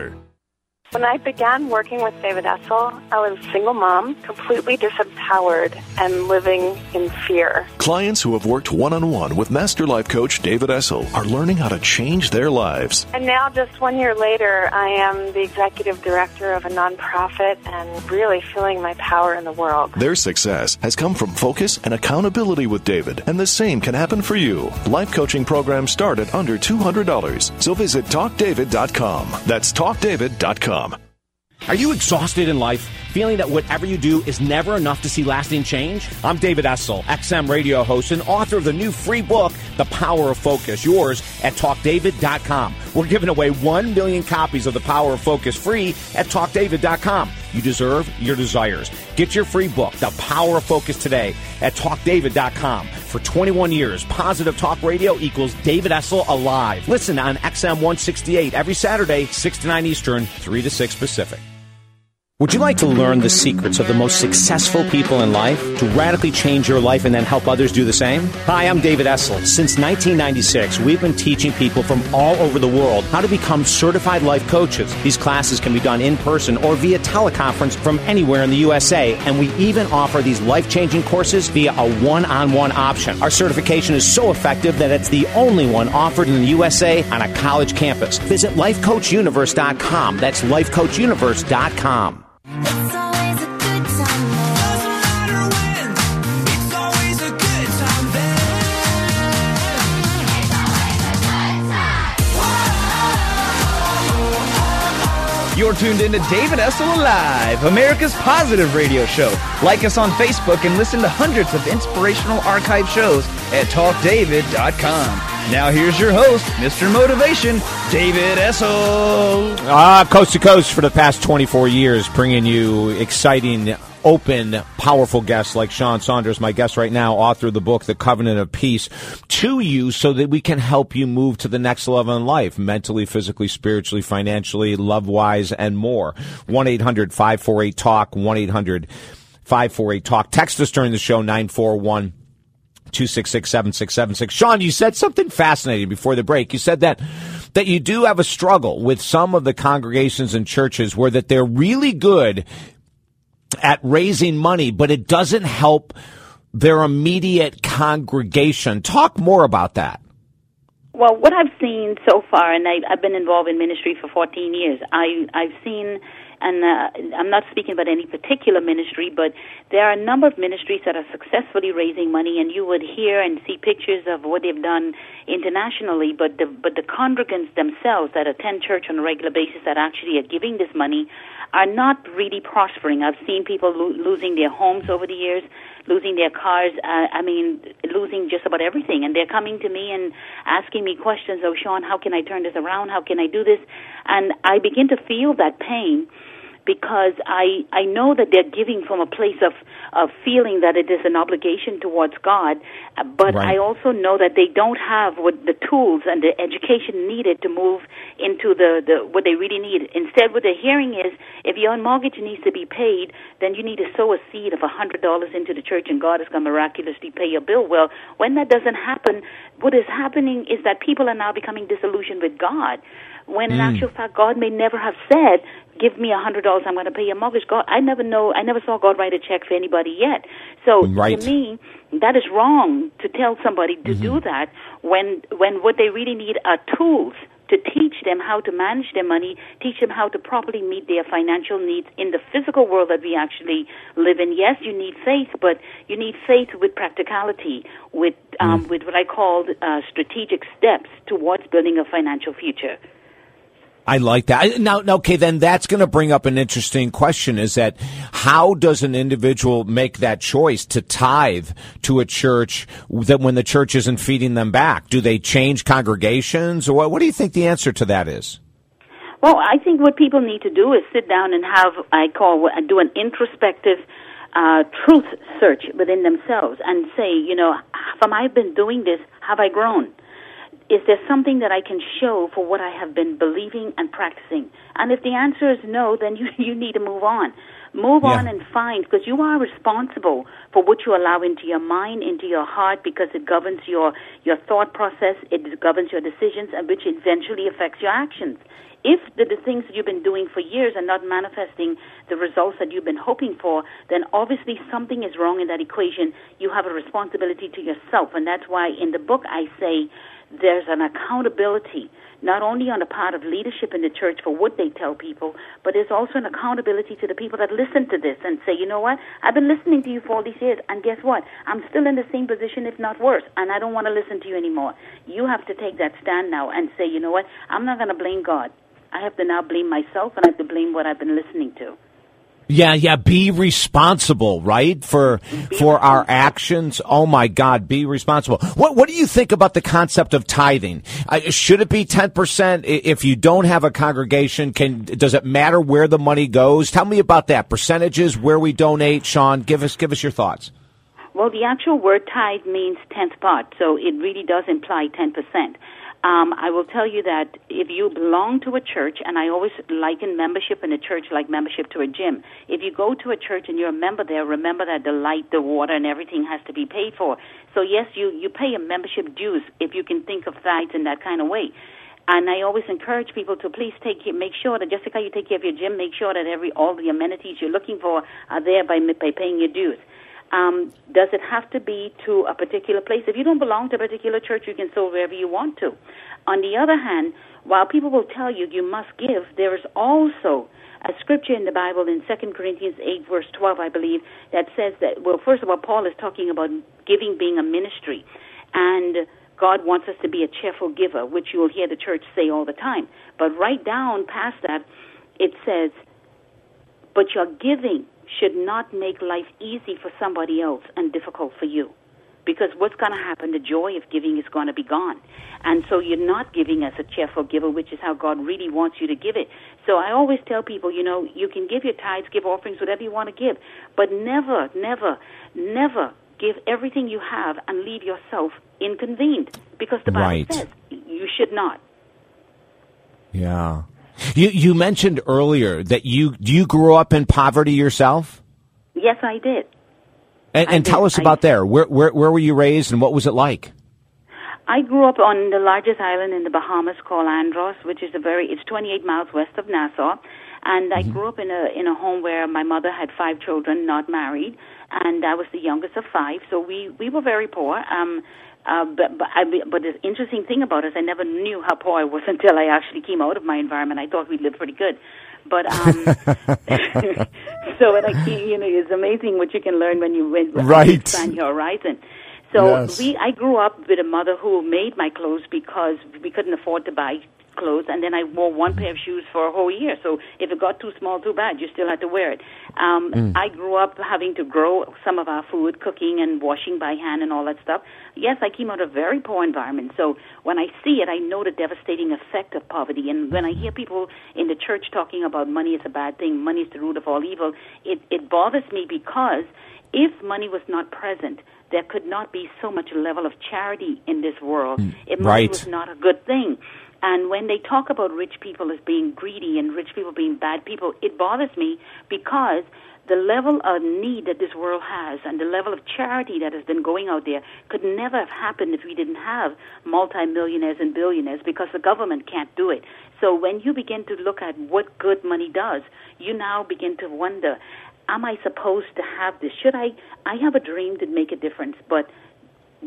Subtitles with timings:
[0.09, 0.30] water.
[0.91, 6.27] When I began working with David Essel, I was a single mom, completely disempowered and
[6.27, 7.65] living in fear.
[7.77, 11.55] Clients who have worked one on one with Master Life Coach David Essel are learning
[11.55, 13.05] how to change their lives.
[13.13, 18.11] And now, just one year later, I am the executive director of a nonprofit and
[18.11, 19.93] really feeling my power in the world.
[19.93, 24.21] Their success has come from focus and accountability with David, and the same can happen
[24.21, 24.69] for you.
[24.87, 29.29] Life coaching programs start at under $200, so visit talkdavid.com.
[29.45, 30.80] That's talkdavid.com.
[31.67, 32.81] Are you exhausted in life?
[33.11, 36.09] Feeling that whatever you do is never enough to see lasting change?
[36.23, 40.31] I'm David Essel, XM radio host and author of the new free book, The Power
[40.31, 42.73] of Focus, yours at talkdavid.com.
[42.95, 47.29] We're giving away 1 million copies of The Power of Focus free at talkdavid.com.
[47.53, 48.89] You deserve your desires.
[49.15, 52.87] Get your free book, The Power of Focus, today at talkdavid.com.
[52.87, 56.87] For 21 years, Positive Talk Radio equals David Essel alive.
[56.87, 61.39] Listen on XM 168 every Saturday, 6 to 9 Eastern, 3 to 6 Pacific.
[62.41, 65.85] Would you like to learn the secrets of the most successful people in life to
[65.89, 68.25] radically change your life and then help others do the same?
[68.47, 69.45] Hi, I'm David Essel.
[69.45, 74.23] Since 1996, we've been teaching people from all over the world how to become certified
[74.23, 74.91] life coaches.
[75.03, 79.13] These classes can be done in person or via teleconference from anywhere in the USA,
[79.17, 83.21] and we even offer these life changing courses via a one on one option.
[83.21, 87.21] Our certification is so effective that it's the only one offered in the USA on
[87.21, 88.17] a college campus.
[88.17, 90.17] Visit lifecoachuniverse.com.
[90.17, 92.30] That's lifecoachuniverse.com.
[92.53, 94.55] It's always a good time there.
[94.59, 95.91] Doesn't matter when.
[96.51, 98.11] It's always a good time
[105.57, 109.31] You're tuned in to David Essel Live, America's positive radio show.
[109.63, 115.19] Like us on Facebook and listen to hundreds of inspirational archive shows at talkdavid.com.
[115.51, 116.91] Now here's your host, Mr.
[116.91, 117.59] Motivation,
[117.91, 119.57] David Essel.
[119.67, 125.57] Ah, coast to coast for the past 24 years, bringing you exciting, open, powerful guests
[125.57, 128.87] like Sean Saunders, my guest right now, author of the book, The Covenant of Peace,
[129.27, 132.57] to you so that we can help you move to the next level in life,
[132.57, 136.15] mentally, physically, spiritually, financially, love wise, and more.
[136.47, 138.87] 1 800 548 TALK, 1 800
[139.43, 140.31] 548 TALK.
[140.31, 142.13] Text us during the show, 941
[142.91, 144.33] 266 7676.
[144.33, 146.53] Sean, you said something fascinating before the break.
[146.53, 147.01] You said that
[147.53, 151.27] that you do have a struggle with some of the congregations and churches where that
[151.27, 152.45] they're really good
[153.61, 155.93] at raising money, but it doesn't help
[156.53, 158.81] their immediate congregation.
[158.81, 160.01] Talk more about that.
[160.93, 164.53] Well, what I've seen so far, and I, I've been involved in ministry for 14
[164.53, 165.99] years, I, I've seen,
[166.41, 169.33] and uh, I'm not speaking about any particular ministry, but
[169.69, 173.21] there are a number of ministries that are successfully raising money, and you would hear
[173.21, 174.93] and see pictures of what they've done
[175.27, 176.13] internationally.
[176.17, 180.17] But the but the congregants themselves that attend church on a regular basis that actually
[180.17, 181.07] are giving this money
[181.53, 183.03] are not really prospering.
[183.03, 185.43] I've seen people lo- losing their homes over the years,
[185.87, 186.71] losing their cars.
[186.83, 189.03] Uh, I mean, losing just about everything.
[189.03, 190.13] And they're coming to me and
[190.45, 191.41] asking me questions.
[191.43, 192.89] Oh, Sean, how can I turn this around?
[192.89, 193.59] How can I do this?
[194.05, 196.07] And I begin to feel that pain
[196.65, 199.53] because I I know that they're giving from a place of
[199.93, 202.57] of feeling that it is an obligation towards God,
[203.17, 203.55] but Right.
[203.55, 207.49] I also know that they don't have what the tools and the education needed to
[207.49, 207.81] move
[208.19, 209.89] into the, the what they really need.
[209.95, 211.11] Instead, what they're hearing is
[211.43, 214.61] if your mortgage needs to be paid, then you need to sow a seed of
[214.61, 217.65] a hundred dollars into the church, and God is going to miraculously pay your bill.
[217.67, 219.21] Well, when that doesn't happen,
[219.59, 222.79] what is happening is that people are now becoming disillusioned with God.
[223.27, 223.73] When in mm.
[223.73, 225.39] actual fact, God may never have said,
[225.79, 228.33] "Give me a hundred dollars, I'm going to pay your mortgage." God, I never know,
[228.33, 230.25] I never saw God write a check for anybody yet.
[230.65, 231.17] So Right.
[231.17, 231.59] to me,
[231.93, 234.29] that is wrong to tell somebody to do Mm-hmm.
[234.29, 234.47] that
[234.81, 237.13] when when what they really need are tools
[237.49, 241.03] to teach them how to manage their money, teach them how to properly meet their
[241.03, 244.31] financial needs in the physical world that we actually live in.
[244.37, 245.59] Yes, you need faith, but
[245.89, 251.43] you need faith with practicality, with um, with what I call uh, strategic steps towards
[251.51, 252.77] building a financial future.
[253.87, 254.59] I like that.
[254.59, 257.77] Now, okay, then that's going to bring up an interesting question is that
[258.11, 261.49] how does an individual make that choice to tithe
[261.83, 264.87] to a church that when the church isn't feeding them back?
[264.87, 268.39] Do they change congregations or what, what do you think the answer to that is?
[269.21, 272.49] Well, I think what people need to do is sit down and have, I call,
[272.67, 273.77] do an introspective
[274.33, 275.05] uh, truth
[275.39, 277.55] search within themselves and say, you know,
[277.99, 279.91] from I've been doing this, have I grown?
[280.71, 284.47] Is there something that I can show for what I have been believing and practicing?
[284.75, 287.33] And if the answer is no, then you, you need to move on.
[287.73, 292.03] Move on and find, because you are responsible for what you allow into your mind,
[292.03, 293.93] into your heart, because it governs your,
[294.23, 298.37] your thought process, it governs your decisions, and which eventually affects your actions.
[298.83, 301.75] If the, the things that you've been doing for years are not manifesting
[302.09, 306.13] the results that you've been hoping for, then obviously something is wrong in that equation.
[306.39, 309.87] You have a responsibility to yourself, and that's why in the book I say
[310.39, 311.89] there's an accountability,
[312.21, 315.35] not only on the part of leadership in the church for what they tell people,
[315.63, 318.65] but there's also an accountability to the people that listen to this and say, you
[318.65, 321.23] know what, I've been listening to you for all these years, and guess what?
[321.47, 324.21] I'm still in the same position, if not worse, and I don't want to listen
[324.21, 324.73] to you anymore.
[325.07, 327.89] You have to take that stand now and say, you know what, I'm not going
[327.89, 328.51] to blame God.
[328.93, 331.53] I have to now blame myself, and I have to blame what I've been listening
[331.59, 331.75] to.
[332.51, 334.83] Yeah, yeah, be responsible, right?
[334.83, 335.19] For
[335.57, 336.81] for our actions.
[336.83, 338.39] Oh my God, be responsible.
[338.55, 340.83] What what do you think about the concept of tithing?
[341.07, 344.51] Uh, should it be 10% if you don't have a congregation?
[344.51, 346.71] Can does it matter where the money goes?
[346.71, 347.49] Tell me about that.
[347.49, 350.51] Percentages where we donate, Sean, give us give us your thoughts.
[351.13, 355.55] Well, the actual word tithe means tenth part, so it really does imply ten percent.
[356.03, 359.51] Um, I will tell you that if you belong to a church, and I always
[359.69, 362.23] liken membership in a church like membership to a gym.
[362.49, 365.29] If you go to a church and you're a member there, remember that the light,
[365.29, 367.17] the water, and everything has to be paid for.
[367.53, 370.85] So yes, you you pay a membership dues if you can think of tithes in
[370.85, 371.53] that kind of way.
[372.07, 375.29] And I always encourage people to please take care, make sure that like you take
[375.29, 378.01] care of your gym, make sure that every all the amenities you're looking for
[378.33, 379.77] are there by by paying your dues.
[380.31, 383.03] Um, does it have to be to a particular place?
[383.07, 385.71] If you don't belong to a particular church, you can sow wherever you want to.
[386.27, 387.13] On the other hand,
[387.43, 390.47] while people will tell you you must give, there is also
[390.83, 394.73] a scripture in the Bible in 2 Corinthians 8, verse 12, I believe, that says
[394.79, 396.49] that, well, first of all, Paul is talking about
[396.87, 398.05] giving being a ministry.
[398.53, 399.07] And
[399.39, 402.29] God wants us to be a cheerful giver, which you will hear the church say
[402.29, 402.87] all the time.
[403.19, 404.65] But right down past that,
[405.19, 405.71] it says,
[406.93, 407.85] but your giving
[408.19, 411.69] should not make life easy for somebody else and difficult for you.
[412.25, 413.31] Because what's going to happen?
[413.31, 415.01] The joy of giving is going to be gone.
[415.43, 418.77] And so you're not giving as a cheerful giver, which is how God really wants
[418.79, 419.27] you to give it.
[419.65, 422.83] So I always tell people, you know, you can give your tithes, give offerings, whatever
[422.83, 423.37] you want to give,
[423.75, 424.99] but never, never,
[425.33, 429.35] never give everything you have and leave yourself inconvened.
[429.57, 430.31] Because the Bible Right.
[430.31, 431.59] says you should not.
[433.13, 433.63] Yeah.
[434.15, 438.21] You you mentioned earlier that you you grew up in poverty yourself?
[438.73, 439.45] Yes, I did.
[440.33, 440.85] And, I and tell did.
[440.87, 441.45] us I- about there.
[441.45, 443.51] Where, where where were you raised and what was it like?
[444.47, 447.99] I grew up on the largest island in the Bahamas called Andros, which is a
[447.99, 449.95] very it's 28 miles west of Nassau,
[450.43, 453.65] and I grew up in a in a home where my mother had five children,
[453.65, 454.35] not married,
[454.71, 456.19] and I was the youngest of five.
[456.29, 457.63] So we we were very poor.
[457.71, 458.01] Um,
[458.45, 461.55] Uh, but but, I, but the interesting thing about it is I never knew how
[461.55, 463.79] poor I was until I actually came out of my environment.
[463.79, 464.77] I thought we lived pretty good.
[465.29, 465.95] But um,
[467.59, 470.33] so when I came, you know, it's amazing what you can learn when you when
[470.33, 470.67] Right.
[470.67, 471.77] you expand your horizon.
[472.33, 472.77] So Yes.
[472.77, 476.65] we, I grew up with a mother who made my clothes because we couldn't afford
[476.65, 476.99] to buy
[477.35, 479.75] clothes, and then I wore one pair of shoes for a whole year.
[479.83, 481.39] So if it got too small, too bad.
[481.39, 482.21] You still had to wear it.
[482.57, 486.73] Um, I grew up having to grow some of our food, cooking and washing by
[486.73, 487.61] hand and all that stuff.
[487.95, 489.71] Yes, I came out of a very poor environment.
[489.77, 492.89] So when I see it, I know the devastating effect of poverty.
[492.89, 496.23] And when I hear people in the church talking about money is a bad thing,
[496.23, 497.33] money is the root of all evil,
[497.65, 499.25] it, it bothers me because
[499.73, 501.19] if money was not present,
[501.51, 504.59] there could not be so much level of charity in this world.
[504.87, 505.29] If money right.
[505.29, 506.37] was not a good thing.
[506.83, 510.43] And when they talk about rich people as being greedy and rich people being bad
[510.45, 512.43] people, it bothers me because
[512.87, 516.43] the level of need that this world has and the level of charity that has
[516.45, 519.31] been going out there could never have happened if we didn't have
[519.65, 522.63] multimillionaires and billionaires because the government can't do it.
[522.99, 525.61] So when you begin to look at what good money does,
[525.99, 527.37] you now begin to wonder,
[527.87, 529.31] am I supposed to have this?
[529.41, 529.69] Should I
[530.05, 531.87] I have a dream to make a difference, but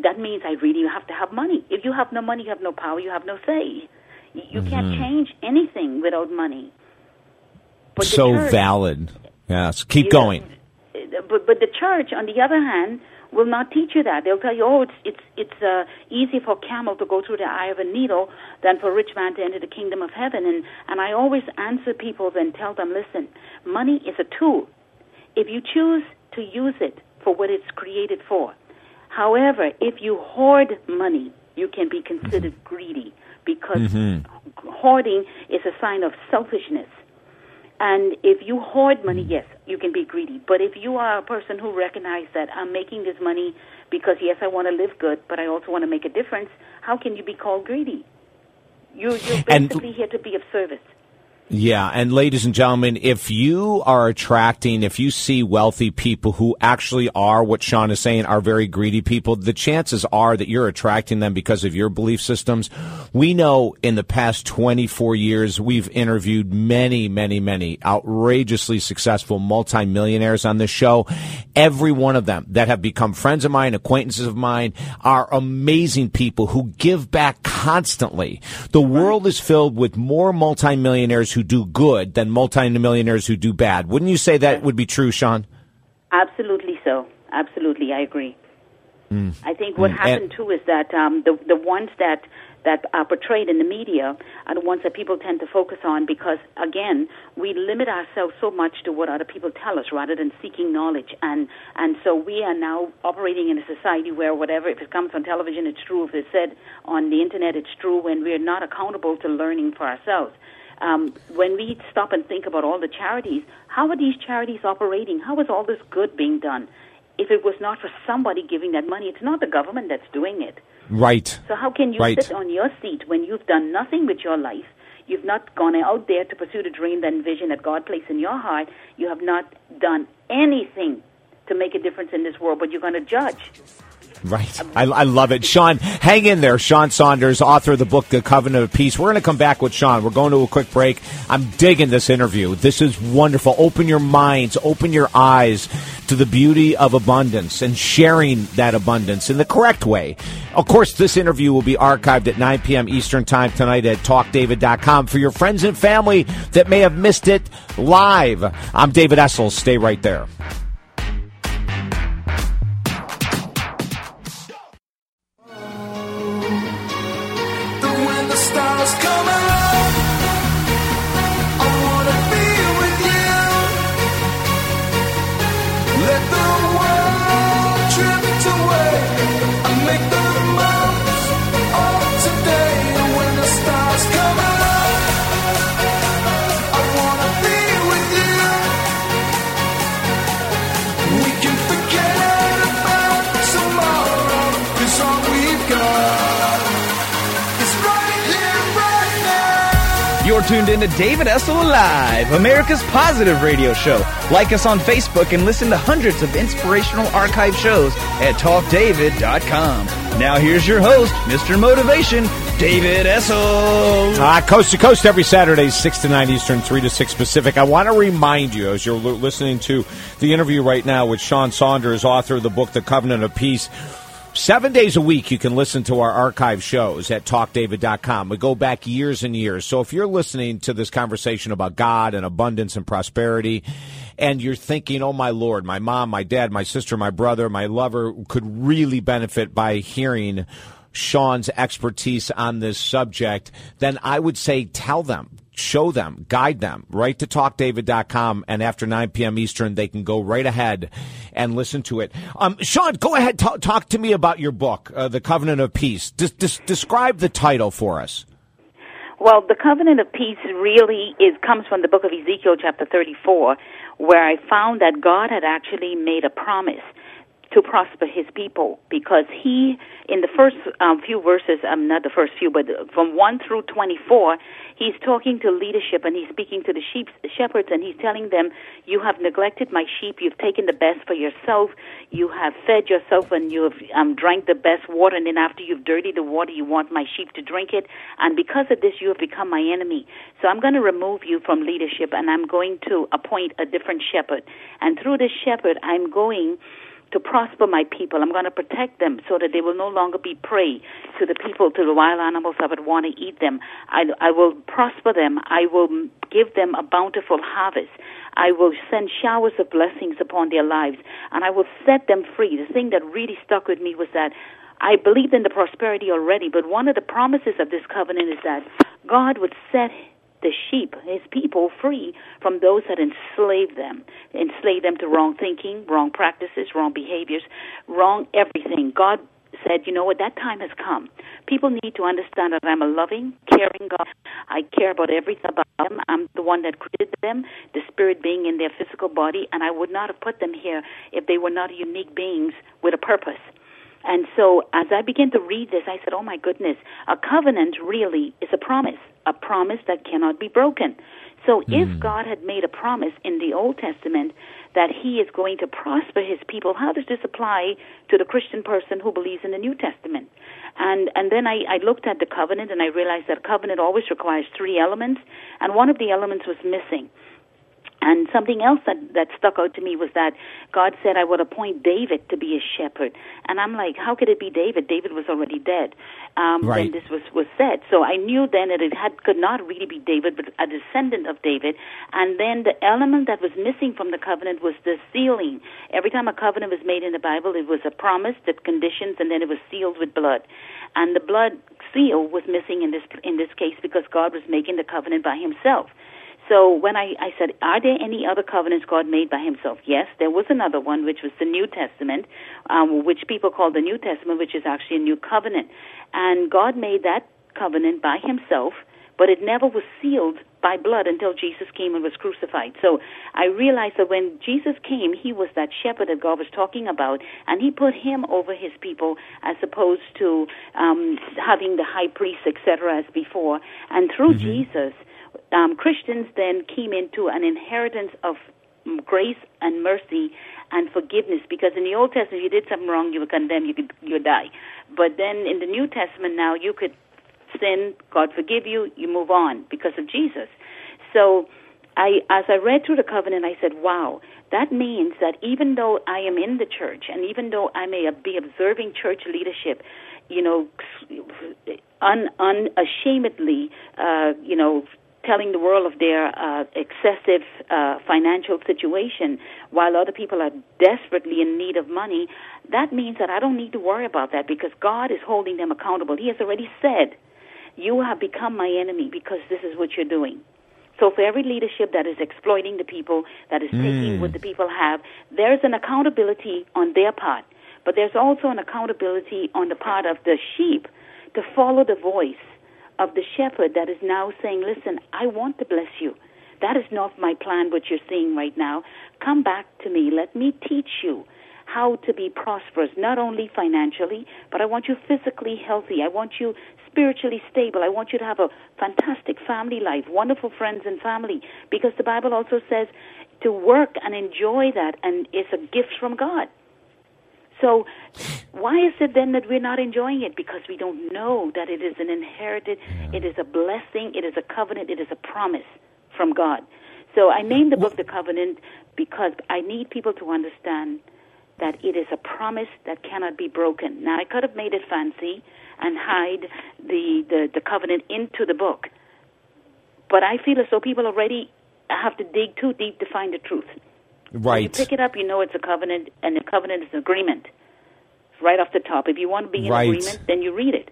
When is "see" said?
55.11-55.42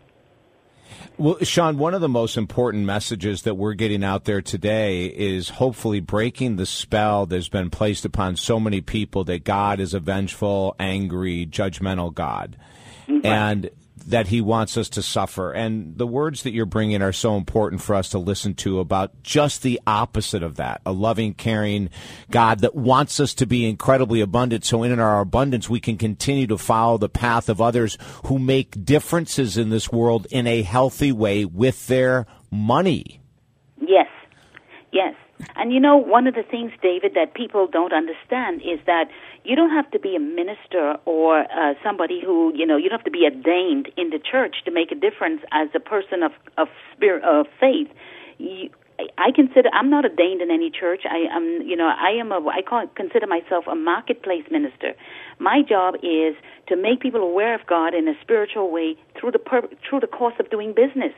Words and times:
Well, 1.19 1.39
Sean, 1.43 1.79
one 1.79 1.95
of 1.95 2.01
the 2.01 2.09
most 2.09 2.37
important 2.37 2.85
messages 2.85 3.43
that 3.43 3.55
we're 3.55 3.75
getting 3.75 4.03
out 4.05 4.25
there 4.25 4.43
today 4.43 5.07
is 5.07 5.51
hopefully 5.51 6.01
breaking 6.01 6.57
the 6.57 6.67
spell 6.67 7.27
that's 7.27 7.49
been 7.49 7.71
placed 7.71 8.05
upon 8.05 8.37
so 8.37 8.59
many 8.59 8.81
people 8.81 9.25
that 9.25 9.45
God 9.45 9.81
is 9.81 9.95
a 9.95 10.01
vengeful, 10.01 10.75
angry, 10.79 11.47
judgmental 11.47 12.13
God. 12.15 12.57
Mm-hmm. 13.09 13.27
And 13.27 13.71
that 14.03 14.29
he 14.29 14.41
wants 14.41 14.77
us 14.77 14.89
to 14.91 15.03
suffer. 15.03 15.53
And 15.53 15.97
the 15.97 16.07
words 16.07 16.43
that 16.43 16.53
you're 16.53 16.67
bringing 16.67 17.03
are 17.03 17.13
so 17.13 17.37
important 17.37 17.83
for 17.83 17.95
us 17.95 18.09
to 18.11 18.19
listen 18.19 18.55
to 18.55 18.81
about 18.81 19.23
just 19.23 19.63
the 19.63 19.81
opposite 19.87 20.43
of 20.43 20.57
that. 20.57 20.81
A 20.85 20.93
loving, 20.93 21.35
caring 21.35 21.91
God 22.31 22.61
that 22.61 22.75
wants 22.75 23.21
us 23.21 23.35
to 23.35 23.47
be 23.47 23.69
incredibly 23.69 24.21
abundant. 24.21 24.65
So 24.65 24.83
in 24.83 24.99
our 24.99 25.21
abundance, 25.21 25.69
we 25.69 25.81
can 25.81 25.99
continue 25.99 26.47
to 26.49 26.59
follow 26.59 26.99
the 26.99 27.09
path 27.09 27.49
of 27.49 27.61
others 27.61 27.99
who 28.27 28.39
make 28.39 28.85
differences 28.85 29.57
in 29.57 29.71
this 29.71 29.91
world 29.91 30.27
in 30.31 30.47
a 30.47 30.63
healthy 30.63 31.13
way 31.13 31.45
with 31.45 31.87
their 31.87 32.27
money. 32.51 33.21
Yes, 33.81 34.09
yes. 34.93 35.15
And 35.55 35.73
you 35.73 35.81
know, 35.81 35.97
one 35.97 36.27
of 36.27 36.35
the 36.35 36.43
things, 36.43 36.73
David, 36.83 37.13
that 37.15 37.35
people 37.35 37.67
don't 37.67 37.93
understand 37.93 38.63
is 38.63 38.81
that 38.87 39.09
you 39.45 39.55
don't 39.55 39.71
have 39.71 39.91
to 39.91 39.99
be 39.99 40.17
a 40.17 40.21
minister 40.21 40.97
or 41.05 41.41
uh, 41.41 41.75
somebody 41.85 42.21
who, 42.25 42.53
you 42.55 42.67
know, 42.67 42.77
you 42.77 42.89
don't 42.89 42.99
have 42.99 43.05
to 43.05 43.11
be 43.11 43.25
ordained 43.25 43.91
in 43.97 44.11
the 44.11 44.19
church 44.19 44.57
to 44.65 44.71
make 44.71 44.91
a 44.91 44.95
difference 44.95 45.43
as 45.53 45.69
a 45.75 45.81
person 45.81 46.23
of 46.23 46.33
of 46.57 46.69
spirit 46.95 47.23
of 47.25 47.47
faith. 47.61 47.89
You, 48.39 48.71
I 49.19 49.31
consider 49.35 49.69
I'm 49.73 49.91
not 49.91 50.05
ordained 50.05 50.43
in 50.43 50.51
any 50.51 50.71
church. 50.71 51.03
I 51.09 51.27
am, 51.35 51.63
you 51.65 51.77
know, 51.77 51.87
I 51.89 52.11
am 52.19 52.33
a 52.33 52.41
I 52.49 52.63
call 52.63 52.87
consider 52.95 53.27
myself 53.27 53.65
a 53.67 53.75
marketplace 53.75 54.45
minister. 54.51 54.95
My 55.39 55.63
job 55.67 55.97
is 56.03 56.37
to 56.69 56.77
make 56.77 57.01
people 57.01 57.21
aware 57.21 57.55
of 57.55 57.67
God 57.67 57.95
in 57.95 58.09
a 58.09 58.15
spiritual 58.21 58.71
way 58.71 58.97
through 59.19 59.33
the 59.33 59.41
through 59.89 60.01
the 60.01 60.07
course 60.07 60.35
of 60.39 60.51
doing 60.51 60.73
business. 60.75 61.13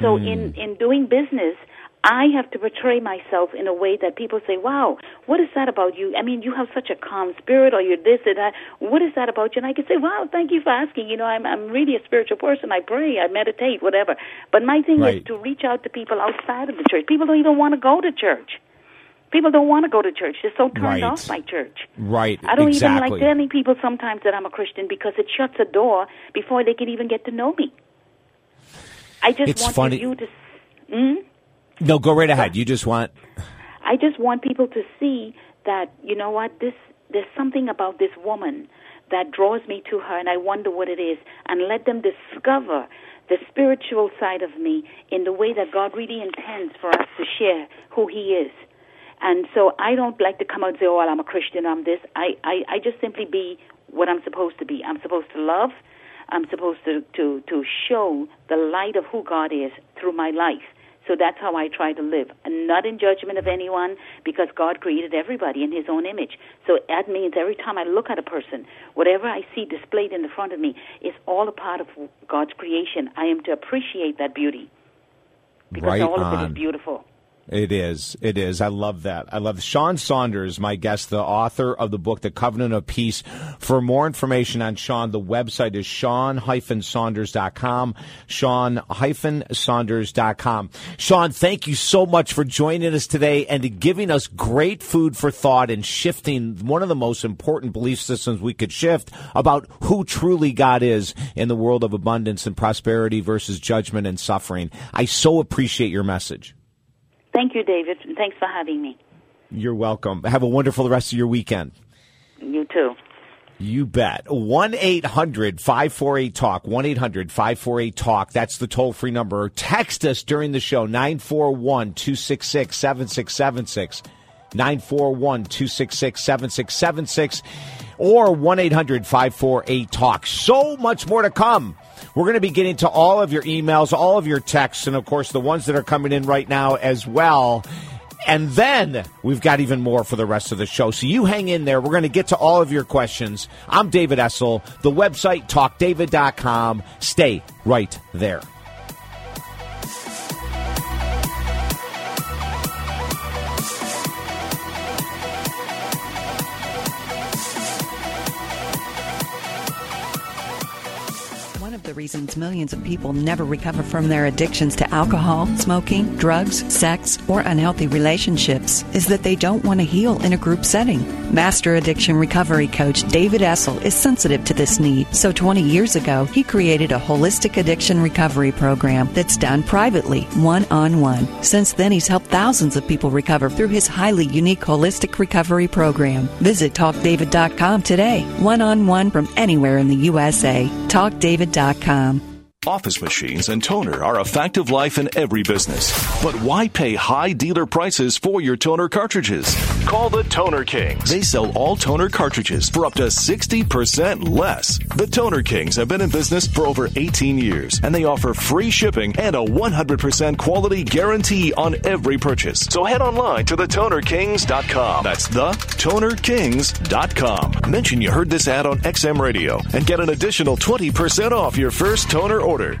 So 0.00 0.16
in 0.16 0.54
in 0.56 0.76
doing 0.76 1.06
business, 1.06 1.56
I 2.02 2.28
have 2.34 2.50
to 2.52 2.58
portray 2.58 2.98
myself 2.98 3.50
in 3.52 3.66
a 3.66 3.74
way 3.74 3.98
that 4.00 4.16
people 4.16 4.40
say, 4.46 4.56
"Wow, 4.56 4.96
what 5.26 5.38
is 5.38 5.48
that 5.54 5.68
about 5.68 5.98
you? 5.98 6.14
I 6.16 6.22
mean, 6.22 6.40
you 6.42 6.54
have 6.54 6.68
such 6.72 6.88
a 6.88 6.94
calm 6.96 7.34
spirit, 7.36 7.74
or 7.74 7.82
you're 7.82 7.98
this 7.98 8.20
or 8.26 8.32
that. 8.34 8.54
What 8.78 9.02
is 9.02 9.12
that 9.16 9.28
about 9.28 9.54
you?" 9.54 9.60
And 9.60 9.66
I 9.66 9.74
can 9.74 9.86
say, 9.86 9.98
"Wow, 9.98 10.26
thank 10.32 10.50
you 10.50 10.62
for 10.62 10.70
asking. 10.70 11.10
You 11.10 11.18
know, 11.18 11.26
I'm 11.26 11.44
I'm 11.44 11.68
really 11.68 11.96
a 11.96 12.02
spiritual 12.04 12.38
person. 12.38 12.72
I 12.72 12.80
pray, 12.80 13.18
I 13.18 13.26
meditate, 13.28 13.82
whatever." 13.82 14.16
But 14.50 14.62
my 14.64 14.80
thing 14.80 15.00
Right. 15.00 15.16
is 15.18 15.24
to 15.24 15.36
reach 15.36 15.62
out 15.62 15.82
to 15.82 15.90
people 15.90 16.22
outside 16.22 16.70
of 16.70 16.78
the 16.78 16.84
church. 16.90 17.04
People 17.06 17.26
don't 17.26 17.36
even 17.38 17.58
want 17.58 17.74
to 17.74 17.80
go 17.80 18.00
to 18.00 18.10
church. 18.10 18.58
People 19.30 19.50
don't 19.50 19.68
want 19.68 19.84
to 19.84 19.90
go 19.90 20.00
to 20.00 20.10
church. 20.10 20.36
They're 20.42 20.52
so 20.56 20.70
turned 20.70 20.82
Right. 20.82 21.02
off 21.02 21.28
by 21.28 21.40
church. 21.42 21.86
Right. 21.98 22.40
I 22.48 22.56
don't 22.56 22.68
exactly. 22.68 22.96
even 22.96 23.10
like 23.10 23.20
telling 23.20 23.48
people 23.50 23.76
sometimes 23.82 24.22
that 24.24 24.34
I'm 24.34 24.46
a 24.46 24.50
Christian 24.50 24.86
because 24.88 25.12
it 25.18 25.28
shuts 25.30 25.54
a 25.60 25.66
door 25.66 26.06
before 26.32 26.64
they 26.64 26.72
can 26.74 26.88
even 26.88 27.08
get 27.08 27.26
to 27.26 27.30
know 27.30 27.54
me. 27.58 27.70
I 29.22 29.32
just 29.32 29.50
It's 29.50 29.62
want 29.62 29.74
funny- 29.76 30.00
you 30.00 30.14
to. 30.14 30.26
Mm? 30.90 31.24
No, 31.80 31.98
go 31.98 32.12
right 32.12 32.28
ahead. 32.28 32.56
You 32.56 32.64
just 32.66 32.86
want 32.86 33.10
I 33.84 33.96
just 33.96 34.20
want 34.20 34.42
people 34.42 34.68
to 34.68 34.82
see 34.98 35.34
that 35.64 35.86
you 36.02 36.14
know 36.14 36.30
what 36.30 36.52
this 36.60 36.74
there's 37.10 37.26
something 37.36 37.68
about 37.68 37.98
this 37.98 38.10
woman 38.22 38.68
that 39.10 39.32
draws 39.32 39.66
me 39.66 39.82
to 39.90 39.98
her, 39.98 40.18
and 40.18 40.28
I 40.28 40.36
wonder 40.36 40.70
what 40.70 40.88
it 40.88 41.00
is, 41.00 41.18
and 41.48 41.66
let 41.66 41.84
them 41.84 42.00
discover 42.00 42.86
the 43.28 43.36
spiritual 43.48 44.10
side 44.20 44.42
of 44.42 44.56
me 44.60 44.84
in 45.10 45.24
the 45.24 45.32
way 45.32 45.52
that 45.52 45.72
God 45.72 45.92
really 45.96 46.20
intends 46.22 46.74
for 46.80 46.90
us 46.90 47.08
to 47.16 47.24
share 47.38 47.66
who 47.90 48.06
He 48.06 48.34
is. 48.34 48.52
And 49.22 49.46
so 49.54 49.72
I 49.78 49.94
don't 49.94 50.20
like 50.20 50.38
to 50.38 50.44
come 50.44 50.62
out 50.62 50.70
and 50.70 50.78
say, 50.78 50.86
"Oh, 50.86 50.98
well, 50.98 51.08
I'm 51.08 51.20
a 51.20 51.24
Christian. 51.24 51.64
I'm 51.64 51.84
this." 51.84 52.00
I 52.14 52.36
I, 52.44 52.62
I 52.68 52.78
just 52.78 53.00
simply 53.00 53.24
be 53.24 53.58
what 53.90 54.08
I'm 54.08 54.22
supposed 54.22 54.58
to 54.58 54.66
be. 54.66 54.82
I'm 54.86 55.00
supposed 55.00 55.32
to 55.34 55.40
love. 55.40 55.70
I'm 56.28 56.44
supposed 56.50 56.80
to 56.84 57.02
to 57.16 57.42
to 57.48 57.64
show 57.88 58.28
the 58.48 58.56
light 58.56 58.96
of 58.96 59.04
who 59.06 59.24
God 59.24 59.50
is 59.52 59.72
through 59.98 60.12
my 60.12 60.30
life. 60.30 60.68
So 61.10 61.16
that's 61.18 61.38
how 61.40 61.56
I 61.56 61.66
try 61.66 61.92
to 61.92 62.02
live, 62.02 62.30
and 62.44 62.68
not 62.68 62.86
in 62.86 62.96
judgment 62.96 63.36
of 63.36 63.48
anyone, 63.48 63.96
because 64.24 64.46
God 64.54 64.80
created 64.80 65.12
everybody 65.12 65.64
in 65.64 65.72
His 65.72 65.86
own 65.88 66.06
image. 66.06 66.38
So 66.68 66.78
that 66.86 67.08
means 67.08 67.34
every 67.36 67.56
time 67.56 67.76
I 67.78 67.82
look 67.82 68.10
at 68.10 68.18
a 68.20 68.22
person, 68.22 68.64
whatever 68.94 69.26
I 69.26 69.40
see 69.52 69.64
displayed 69.64 70.12
in 70.12 70.22
the 70.22 70.28
front 70.28 70.52
of 70.52 70.60
me 70.60 70.76
is 71.00 71.12
all 71.26 71.48
a 71.48 71.52
part 71.52 71.80
of 71.80 71.88
God's 72.28 72.52
creation. 72.56 73.10
I 73.16 73.24
am 73.24 73.42
to 73.42 73.50
appreciate 73.50 74.18
that 74.18 74.36
beauty 74.36 74.70
because 75.72 75.88
right 75.88 76.02
all 76.02 76.20
of 76.20 76.40
it 76.40 76.46
is 76.46 76.54
beautiful. 76.54 77.04
It 77.50 77.72
is. 77.72 78.16
It 78.20 78.38
is. 78.38 78.60
I 78.60 78.68
love 78.68 79.02
that. 79.02 79.34
I 79.34 79.38
love 79.38 79.60
Sean 79.60 79.96
Saunders, 79.96 80.60
my 80.60 80.76
guest, 80.76 81.10
the 81.10 81.20
author 81.20 81.74
of 81.74 81.90
the 81.90 81.98
book, 81.98 82.20
The 82.20 82.30
Covenant 82.30 82.72
of 82.72 82.86
Peace. 82.86 83.24
For 83.58 83.80
more 83.80 84.06
information 84.06 84.62
on 84.62 84.76
Sean, 84.76 85.10
the 85.10 85.18
website 85.18 85.74
is 85.74 85.88
sean-saunders.com, 85.88 87.94
sean-saunders.com. 88.28 90.70
Sean, 90.96 91.32
thank 91.32 91.66
you 91.66 91.74
so 91.74 92.06
much 92.06 92.32
for 92.32 92.44
joining 92.44 92.94
us 92.94 93.08
today 93.08 93.46
and 93.46 93.80
giving 93.80 94.12
us 94.12 94.28
great 94.28 94.80
food 94.80 95.16
for 95.16 95.32
thought 95.32 95.72
and 95.72 95.84
shifting 95.84 96.54
one 96.64 96.84
of 96.84 96.88
the 96.88 96.94
most 96.94 97.24
important 97.24 97.72
belief 97.72 98.00
systems 98.00 98.40
we 98.40 98.54
could 98.54 98.70
shift 98.70 99.10
about 99.34 99.68
who 99.82 100.04
truly 100.04 100.52
God 100.52 100.84
is 100.84 101.16
in 101.34 101.48
the 101.48 101.56
world 101.56 101.82
of 101.82 101.94
abundance 101.94 102.46
and 102.46 102.56
prosperity 102.56 103.20
versus 103.20 103.58
judgment 103.58 104.06
and 104.06 104.20
suffering. 104.20 104.70
I 104.94 105.06
so 105.06 105.40
appreciate 105.40 105.90
your 105.90 106.04
message. 106.04 106.54
Thank 107.32 107.54
you, 107.54 107.62
David, 107.62 107.98
and 108.04 108.16
thanks 108.16 108.36
for 108.38 108.46
having 108.46 108.82
me. 108.82 108.98
You're 109.50 109.74
welcome. 109.74 110.22
Have 110.24 110.42
a 110.42 110.48
wonderful 110.48 110.88
rest 110.88 111.12
of 111.12 111.18
your 111.18 111.26
weekend. 111.26 111.72
You 112.40 112.66
too. 112.72 112.94
You 113.58 113.84
bet. 113.84 114.24
1 114.30 114.74
800 114.74 115.60
548 115.60 116.34
Talk. 116.34 116.66
1 116.66 116.86
800 116.86 117.30
548 117.30 117.96
Talk. 117.96 118.32
That's 118.32 118.56
the 118.56 118.66
toll 118.66 118.94
free 118.94 119.10
number. 119.10 119.50
Text 119.50 120.04
us 120.06 120.22
during 120.22 120.52
the 120.52 120.60
show 120.60 120.86
941 120.86 121.92
266 121.92 122.74
7676. 122.74 124.02
941 124.54 125.44
266 125.44 126.22
7676. 126.22 127.42
Or 127.98 128.34
1 128.34 128.58
800 128.58 129.06
548 129.06 129.90
Talk. 129.90 130.26
So 130.26 130.78
much 130.78 131.06
more 131.06 131.20
to 131.20 131.30
come. 131.30 131.76
We're 132.14 132.24
going 132.24 132.34
to 132.34 132.40
be 132.40 132.50
getting 132.50 132.76
to 132.76 132.88
all 132.88 133.20
of 133.20 133.32
your 133.32 133.42
emails, 133.42 133.92
all 133.92 134.18
of 134.18 134.26
your 134.26 134.40
texts, 134.40 134.86
and 134.86 134.96
of 134.96 135.04
course 135.04 135.32
the 135.32 135.40
ones 135.40 135.66
that 135.66 135.76
are 135.76 135.82
coming 135.82 136.12
in 136.12 136.24
right 136.24 136.48
now 136.48 136.74
as 136.74 137.06
well. 137.06 137.64
And 138.26 138.50
then 138.50 139.04
we've 139.22 139.40
got 139.40 139.60
even 139.60 139.80
more 139.80 140.04
for 140.04 140.16
the 140.16 140.26
rest 140.26 140.52
of 140.52 140.58
the 140.58 140.66
show. 140.66 140.90
So 140.90 141.06
you 141.06 141.24
hang 141.24 141.48
in 141.48 141.64
there. 141.64 141.80
We're 141.80 141.90
going 141.90 142.02
to 142.02 142.08
get 142.08 142.28
to 142.28 142.36
all 142.36 142.60
of 142.60 142.70
your 142.70 142.84
questions. 142.84 143.48
I'm 143.68 143.90
David 143.90 144.18
Essel. 144.18 144.62
The 144.82 144.90
website, 144.90 145.48
talkdavid.com. 145.48 146.82
Stay 146.98 147.42
right 147.64 147.98
there. 148.12 148.42
One 161.70 161.76
of 161.76 161.84
the 161.84 161.94
reasons 161.94 162.36
millions 162.36 162.72
of 162.72 162.82
people 162.82 163.12
never 163.12 163.44
recover 163.44 163.84
from 163.84 164.08
their 164.08 164.26
addictions 164.26 164.74
to 164.74 164.92
alcohol, 164.92 165.46
smoking, 165.56 166.16
drugs, 166.16 166.64
sex, 166.74 167.16
or 167.28 167.42
unhealthy 167.42 167.86
relationships 167.86 168.84
is 168.92 169.06
that 169.06 169.22
they 169.22 169.36
don't 169.36 169.64
want 169.64 169.78
to 169.78 169.86
heal 169.86 170.20
in 170.24 170.32
a 170.32 170.36
group 170.36 170.64
setting. 170.64 171.00
Master 171.32 171.76
addiction 171.76 172.16
recovery 172.16 172.66
coach 172.66 173.04
David 173.04 173.42
Essel 173.42 173.80
is 173.84 173.94
sensitive 173.94 174.44
to 174.46 174.52
this 174.52 174.80
need, 174.80 175.14
so 175.14 175.30
20 175.30 175.62
years 175.62 175.94
ago, 175.94 176.24
he 176.24 176.42
created 176.42 176.90
a 176.90 176.98
holistic 176.98 177.56
addiction 177.56 178.02
recovery 178.02 178.50
program 178.50 179.08
that's 179.12 179.36
done 179.36 179.62
privately, 179.62 180.22
one 180.42 180.64
on 180.72 181.00
one. 181.00 181.28
Since 181.40 181.74
then, 181.74 181.92
he's 181.92 182.08
helped 182.08 182.26
thousands 182.26 182.74
of 182.74 182.88
people 182.88 183.12
recover 183.12 183.48
through 183.48 183.68
his 183.68 183.86
highly 183.86 184.26
unique 184.26 184.62
holistic 184.62 185.20
recovery 185.20 185.68
program. 185.68 186.26
Visit 186.40 186.74
TalkDavid.com 186.74 187.82
today, 187.82 188.22
one 188.40 188.60
on 188.60 188.88
one 188.88 189.12
from 189.12 189.28
anywhere 189.36 189.78
in 189.78 189.86
the 189.86 189.94
USA. 189.94 190.66
TalkDavid.com. 190.88 191.59
Office 192.66 193.02
machines 193.02 193.50
and 193.50 193.62
toner 193.62 194.02
are 194.02 194.18
a 194.18 194.24
fact 194.24 194.56
of 194.56 194.70
life 194.70 194.96
in 194.96 195.10
every 195.14 195.42
business. 195.42 195.92
But 196.22 196.34
why 196.40 196.68
pay 196.68 196.94
high 196.94 197.32
dealer 197.34 197.66
prices 197.66 198.16
for 198.16 198.40
your 198.40 198.56
toner 198.56 198.88
cartridges? 198.88 199.54
Call 199.90 200.08
the 200.08 200.22
Toner 200.22 200.64
Kings. 200.64 201.10
They 201.10 201.20
sell 201.20 201.50
all 201.58 201.74
toner 201.74 202.08
cartridges 202.08 202.70
for 202.70 202.86
up 202.86 202.94
to 202.94 203.06
60% 203.06 204.28
less. 204.28 204.78
The 204.94 205.08
Toner 205.08 205.42
Kings 205.42 205.74
have 205.74 205.88
been 205.88 206.00
in 206.00 206.10
business 206.10 206.46
for 206.46 206.68
over 206.68 206.88
18 206.94 207.38
years 207.38 207.80
and 207.82 207.92
they 207.92 208.04
offer 208.04 208.32
free 208.32 208.70
shipping 208.70 209.18
and 209.18 209.34
a 209.34 209.40
100% 209.40 210.38
quality 210.38 210.84
guarantee 210.84 211.52
on 211.54 211.74
every 211.84 212.18
purchase. 212.18 212.60
So 212.60 212.84
head 212.84 213.02
online 213.02 213.46
to 213.46 213.56
thetonerkings.com. 213.56 215.02
That's 215.02 215.26
thetonerkings.com. 215.26 217.72
Mention 217.72 218.00
you 218.00 218.12
heard 218.12 218.30
this 218.30 218.46
ad 218.46 218.66
on 218.66 218.78
XM 218.78 219.18
Radio 219.18 219.60
and 219.74 219.84
get 219.84 219.98
an 219.98 220.10
additional 220.10 220.56
20% 220.56 221.32
off 221.32 221.56
your 221.56 221.72
first 221.72 222.08
toner 222.08 222.40
order. 222.40 222.80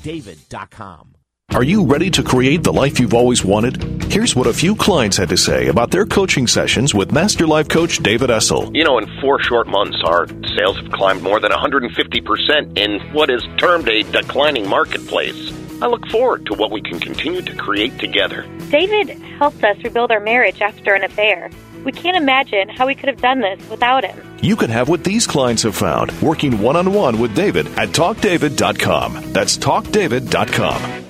TalkDavid.com. 0.00 1.14
Are 1.52 1.64
you 1.64 1.84
ready 1.84 2.10
to 2.10 2.22
create 2.22 2.62
the 2.62 2.72
life 2.72 3.00
you've 3.00 3.12
always 3.12 3.44
wanted? 3.44 4.04
Here's 4.04 4.36
what 4.36 4.46
a 4.46 4.52
few 4.52 4.76
clients 4.76 5.16
had 5.16 5.28
to 5.30 5.36
say 5.36 5.66
about 5.66 5.90
their 5.90 6.06
coaching 6.06 6.46
sessions 6.46 6.94
with 6.94 7.10
Master 7.10 7.44
Life 7.44 7.68
Coach 7.68 7.98
David 7.98 8.30
Essel. 8.30 8.74
You 8.74 8.84
know, 8.84 8.98
in 8.98 9.20
four 9.20 9.42
short 9.42 9.66
months, 9.66 10.00
our 10.04 10.28
sales 10.56 10.76
have 10.76 10.92
climbed 10.92 11.22
more 11.22 11.40
than 11.40 11.50
150% 11.50 12.78
in 12.78 13.00
what 13.12 13.30
is 13.30 13.44
termed 13.58 13.88
a 13.88 14.04
declining 14.04 14.68
marketplace. 14.68 15.52
I 15.82 15.88
look 15.88 16.06
forward 16.08 16.46
to 16.46 16.54
what 16.54 16.70
we 16.70 16.82
can 16.82 17.00
continue 17.00 17.42
to 17.42 17.54
create 17.56 17.98
together. 17.98 18.46
David 18.70 19.08
helped 19.38 19.64
us 19.64 19.76
rebuild 19.82 20.12
our 20.12 20.20
marriage 20.20 20.60
after 20.60 20.94
an 20.94 21.02
affair. 21.02 21.50
We 21.84 21.90
can't 21.90 22.16
imagine 22.16 22.68
how 22.68 22.86
we 22.86 22.94
could 22.94 23.08
have 23.08 23.20
done 23.20 23.40
this 23.40 23.68
without 23.68 24.04
him. 24.04 24.29
You 24.40 24.56
can 24.56 24.70
have 24.70 24.88
what 24.88 25.04
these 25.04 25.26
clients 25.26 25.64
have 25.64 25.76
found 25.76 26.12
working 26.22 26.60
one 26.60 26.76
on 26.76 26.94
one 26.94 27.18
with 27.18 27.34
David 27.34 27.66
at 27.78 27.90
TalkDavid.com. 27.90 29.32
That's 29.32 29.58
TalkDavid.com. 29.58 31.09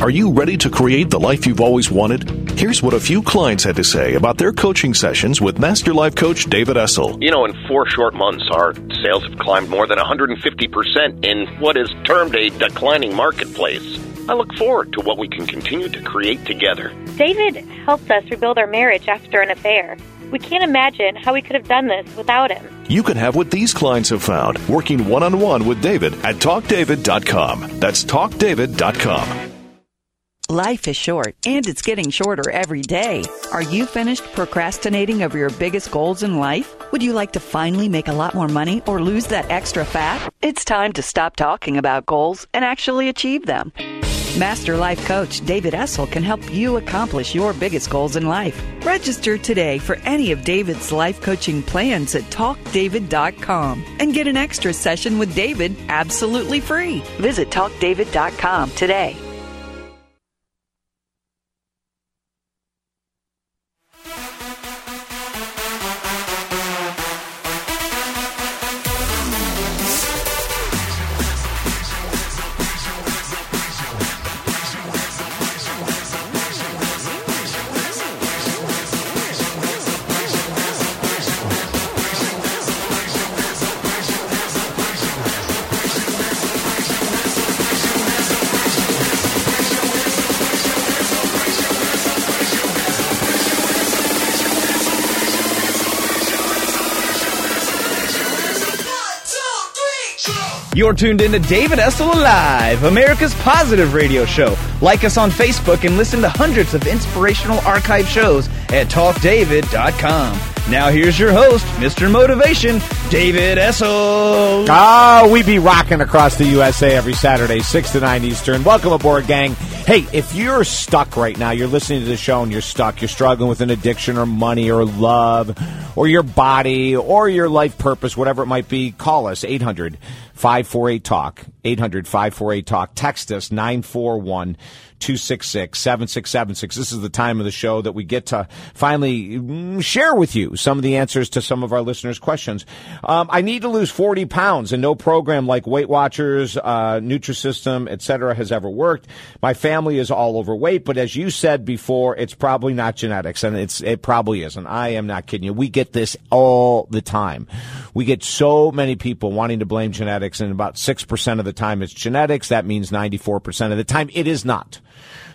Are 0.00 0.10
you 0.10 0.30
ready 0.30 0.56
to 0.58 0.70
create 0.70 1.10
the 1.10 1.18
life 1.18 1.44
you've 1.44 1.60
always 1.60 1.90
wanted? 1.90 2.50
Here's 2.52 2.84
what 2.84 2.94
a 2.94 3.00
few 3.00 3.20
clients 3.20 3.64
had 3.64 3.74
to 3.76 3.84
say 3.84 4.14
about 4.14 4.38
their 4.38 4.52
coaching 4.52 4.94
sessions 4.94 5.40
with 5.40 5.58
Master 5.58 5.92
Life 5.92 6.14
Coach 6.14 6.44
David 6.44 6.76
Essel. 6.76 7.20
You 7.20 7.32
know, 7.32 7.44
in 7.44 7.52
four 7.66 7.84
short 7.84 8.14
months, 8.14 8.44
our 8.52 8.74
sales 9.02 9.24
have 9.24 9.36
climbed 9.40 9.68
more 9.68 9.88
than 9.88 9.98
150% 9.98 11.24
in 11.24 11.48
what 11.58 11.76
is 11.76 11.92
termed 12.04 12.36
a 12.36 12.48
declining 12.50 13.12
marketplace. 13.12 13.98
I 14.28 14.34
look 14.34 14.54
forward 14.54 14.92
to 14.92 15.00
what 15.00 15.18
we 15.18 15.26
can 15.28 15.48
continue 15.48 15.88
to 15.88 16.02
create 16.02 16.44
together. 16.46 16.92
David 17.16 17.56
helped 17.84 18.08
us 18.08 18.22
rebuild 18.30 18.56
our 18.58 18.68
marriage 18.68 19.08
after 19.08 19.40
an 19.40 19.50
affair. 19.50 19.96
We 20.30 20.38
can't 20.38 20.62
imagine 20.62 21.16
how 21.16 21.34
we 21.34 21.42
could 21.42 21.56
have 21.56 21.66
done 21.66 21.88
this 21.88 22.06
without 22.16 22.52
him. 22.52 22.64
You 22.88 23.02
can 23.02 23.16
have 23.16 23.34
what 23.34 23.50
these 23.50 23.74
clients 23.74 24.10
have 24.10 24.22
found 24.22 24.58
working 24.68 25.08
one 25.08 25.24
on 25.24 25.40
one 25.40 25.66
with 25.66 25.82
David 25.82 26.14
at 26.24 26.36
TalkDavid.com. 26.36 27.80
That's 27.80 28.04
TalkDavid.com. 28.04 29.57
Life 30.50 30.88
is 30.88 30.96
short, 30.96 31.36
and 31.44 31.68
it's 31.68 31.82
getting 31.82 32.08
shorter 32.08 32.50
every 32.50 32.80
day. 32.80 33.22
Are 33.52 33.60
you 33.60 33.84
finished 33.84 34.24
procrastinating 34.32 35.22
over 35.22 35.36
your 35.36 35.50
biggest 35.50 35.90
goals 35.90 36.22
in 36.22 36.38
life? 36.38 36.74
Would 36.90 37.02
you 37.02 37.12
like 37.12 37.32
to 37.32 37.40
finally 37.40 37.86
make 37.86 38.08
a 38.08 38.14
lot 38.14 38.34
more 38.34 38.48
money 38.48 38.82
or 38.86 39.02
lose 39.02 39.26
that 39.26 39.50
extra 39.50 39.84
fat? 39.84 40.32
It's 40.40 40.64
time 40.64 40.94
to 40.94 41.02
stop 41.02 41.36
talking 41.36 41.76
about 41.76 42.06
goals 42.06 42.46
and 42.54 42.64
actually 42.64 43.10
achieve 43.10 43.44
them. 43.44 43.74
Master 44.38 44.78
Life 44.78 45.04
Coach 45.04 45.44
David 45.44 45.74
Essel 45.74 46.10
can 46.10 46.22
help 46.22 46.50
you 46.50 46.78
accomplish 46.78 47.34
your 47.34 47.52
biggest 47.52 47.90
goals 47.90 48.16
in 48.16 48.26
life. 48.26 48.58
Register 48.86 49.36
today 49.36 49.76
for 49.76 49.96
any 49.96 50.32
of 50.32 50.44
David's 50.44 50.90
life 50.90 51.20
coaching 51.20 51.62
plans 51.62 52.14
at 52.14 52.22
talkdavid.com 52.30 53.84
and 54.00 54.14
get 54.14 54.26
an 54.26 54.38
extra 54.38 54.72
session 54.72 55.18
with 55.18 55.34
David 55.34 55.76
absolutely 55.90 56.60
free. 56.60 57.00
Visit 57.18 57.50
talkdavid.com 57.50 58.70
today. 58.70 59.14
You're 100.78 100.94
tuned 100.94 101.20
in 101.22 101.32
to 101.32 101.40
David 101.40 101.80
Essel 101.80 102.14
Alive, 102.14 102.84
America's 102.84 103.34
positive 103.42 103.94
radio 103.94 104.24
show. 104.24 104.56
Like 104.80 105.02
us 105.02 105.16
on 105.16 105.28
Facebook 105.28 105.84
and 105.84 105.96
listen 105.96 106.20
to 106.20 106.28
hundreds 106.28 106.72
of 106.72 106.86
inspirational 106.86 107.58
archive 107.66 108.06
shows 108.06 108.46
at 108.68 108.86
TalkDavid.com. 108.86 110.38
Now 110.70 110.88
here's 110.90 111.18
your 111.18 111.32
host, 111.32 111.66
Mr. 111.78 112.08
Motivation, 112.08 112.80
David 113.10 113.58
Essel. 113.58 114.68
Ah, 114.68 115.28
we 115.28 115.42
be 115.42 115.58
rocking 115.58 116.00
across 116.00 116.36
the 116.36 116.44
USA 116.44 116.94
every 116.94 117.14
Saturday, 117.14 117.58
6 117.58 117.92
to 117.92 117.98
9 117.98 118.22
Eastern. 118.22 118.62
Welcome 118.62 118.92
aboard, 118.92 119.26
gang. 119.26 119.56
Hey, 119.88 120.06
if 120.12 120.34
you're 120.34 120.64
stuck 120.64 121.16
right 121.16 121.38
now, 121.38 121.50
you're 121.50 121.66
listening 121.66 122.00
to 122.00 122.06
the 122.06 122.18
show 122.18 122.42
and 122.42 122.52
you're 122.52 122.60
stuck, 122.60 123.00
you're 123.00 123.08
struggling 123.08 123.48
with 123.48 123.62
an 123.62 123.70
addiction 123.70 124.18
or 124.18 124.26
money 124.26 124.70
or 124.70 124.84
love 124.84 125.58
or 125.96 126.06
your 126.06 126.22
body 126.22 126.94
or 126.94 127.26
your 127.26 127.48
life 127.48 127.78
purpose, 127.78 128.14
whatever 128.14 128.42
it 128.42 128.48
might 128.48 128.68
be, 128.68 128.92
call 128.92 129.28
us 129.28 129.44
800 129.44 129.96
548 130.34 131.02
Talk. 131.02 131.42
800 131.68 132.06
548 132.06 132.66
Talk. 132.66 132.90
Text 132.94 133.30
us 133.32 133.52
941 133.52 134.56
266 135.00 135.78
7676. 135.78 136.76
This 136.76 136.92
is 136.92 137.00
the 137.00 137.08
time 137.08 137.38
of 137.38 137.44
the 137.44 137.52
show 137.52 137.80
that 137.82 137.92
we 137.92 138.04
get 138.04 138.26
to 138.26 138.48
finally 138.74 139.38
mm, 139.38 139.82
share 139.82 140.14
with 140.14 140.34
you 140.34 140.56
some 140.56 140.78
of 140.78 140.82
the 140.82 140.96
answers 140.96 141.30
to 141.30 141.42
some 141.42 141.62
of 141.62 141.72
our 141.72 141.82
listeners' 141.82 142.18
questions. 142.18 142.66
Um, 143.04 143.28
I 143.30 143.42
need 143.42 143.62
to 143.62 143.68
lose 143.68 143.90
40 143.90 144.26
pounds, 144.26 144.72
and 144.72 144.82
no 144.82 144.94
program 144.94 145.46
like 145.46 145.66
Weight 145.66 145.88
Watchers, 145.88 146.56
uh, 146.56 147.00
Nutrisystem, 147.00 147.88
etc., 147.88 148.34
has 148.34 148.50
ever 148.50 148.68
worked. 148.68 149.06
My 149.40 149.54
family 149.54 149.98
is 149.98 150.10
all 150.10 150.36
overweight, 150.38 150.84
but 150.84 150.96
as 150.96 151.14
you 151.14 151.30
said 151.30 151.64
before, 151.64 152.16
it's 152.16 152.34
probably 152.34 152.74
not 152.74 152.96
genetics, 152.96 153.44
and 153.44 153.56
it's 153.56 153.80
it 153.80 154.02
probably 154.02 154.42
isn't. 154.42 154.66
I 154.66 154.90
am 154.90 155.06
not 155.06 155.26
kidding 155.26 155.44
you. 155.44 155.52
We 155.52 155.68
get 155.68 155.92
this 155.92 156.16
all 156.30 156.88
the 156.90 157.02
time. 157.02 157.46
We 157.98 158.04
get 158.04 158.22
so 158.22 158.70
many 158.70 158.94
people 158.94 159.32
wanting 159.32 159.58
to 159.58 159.66
blame 159.66 159.90
genetics, 159.90 160.40
and 160.40 160.52
about 160.52 160.78
six 160.78 161.04
percent 161.04 161.40
of 161.40 161.46
the 161.46 161.52
time 161.52 161.82
it's 161.82 161.92
genetics. 161.92 162.46
That 162.46 162.64
means 162.64 162.92
ninety 162.92 163.16
four 163.16 163.40
percent 163.40 163.72
of 163.72 163.76
the 163.76 163.82
time 163.82 164.08
it 164.14 164.28
is 164.28 164.44
not. 164.44 164.80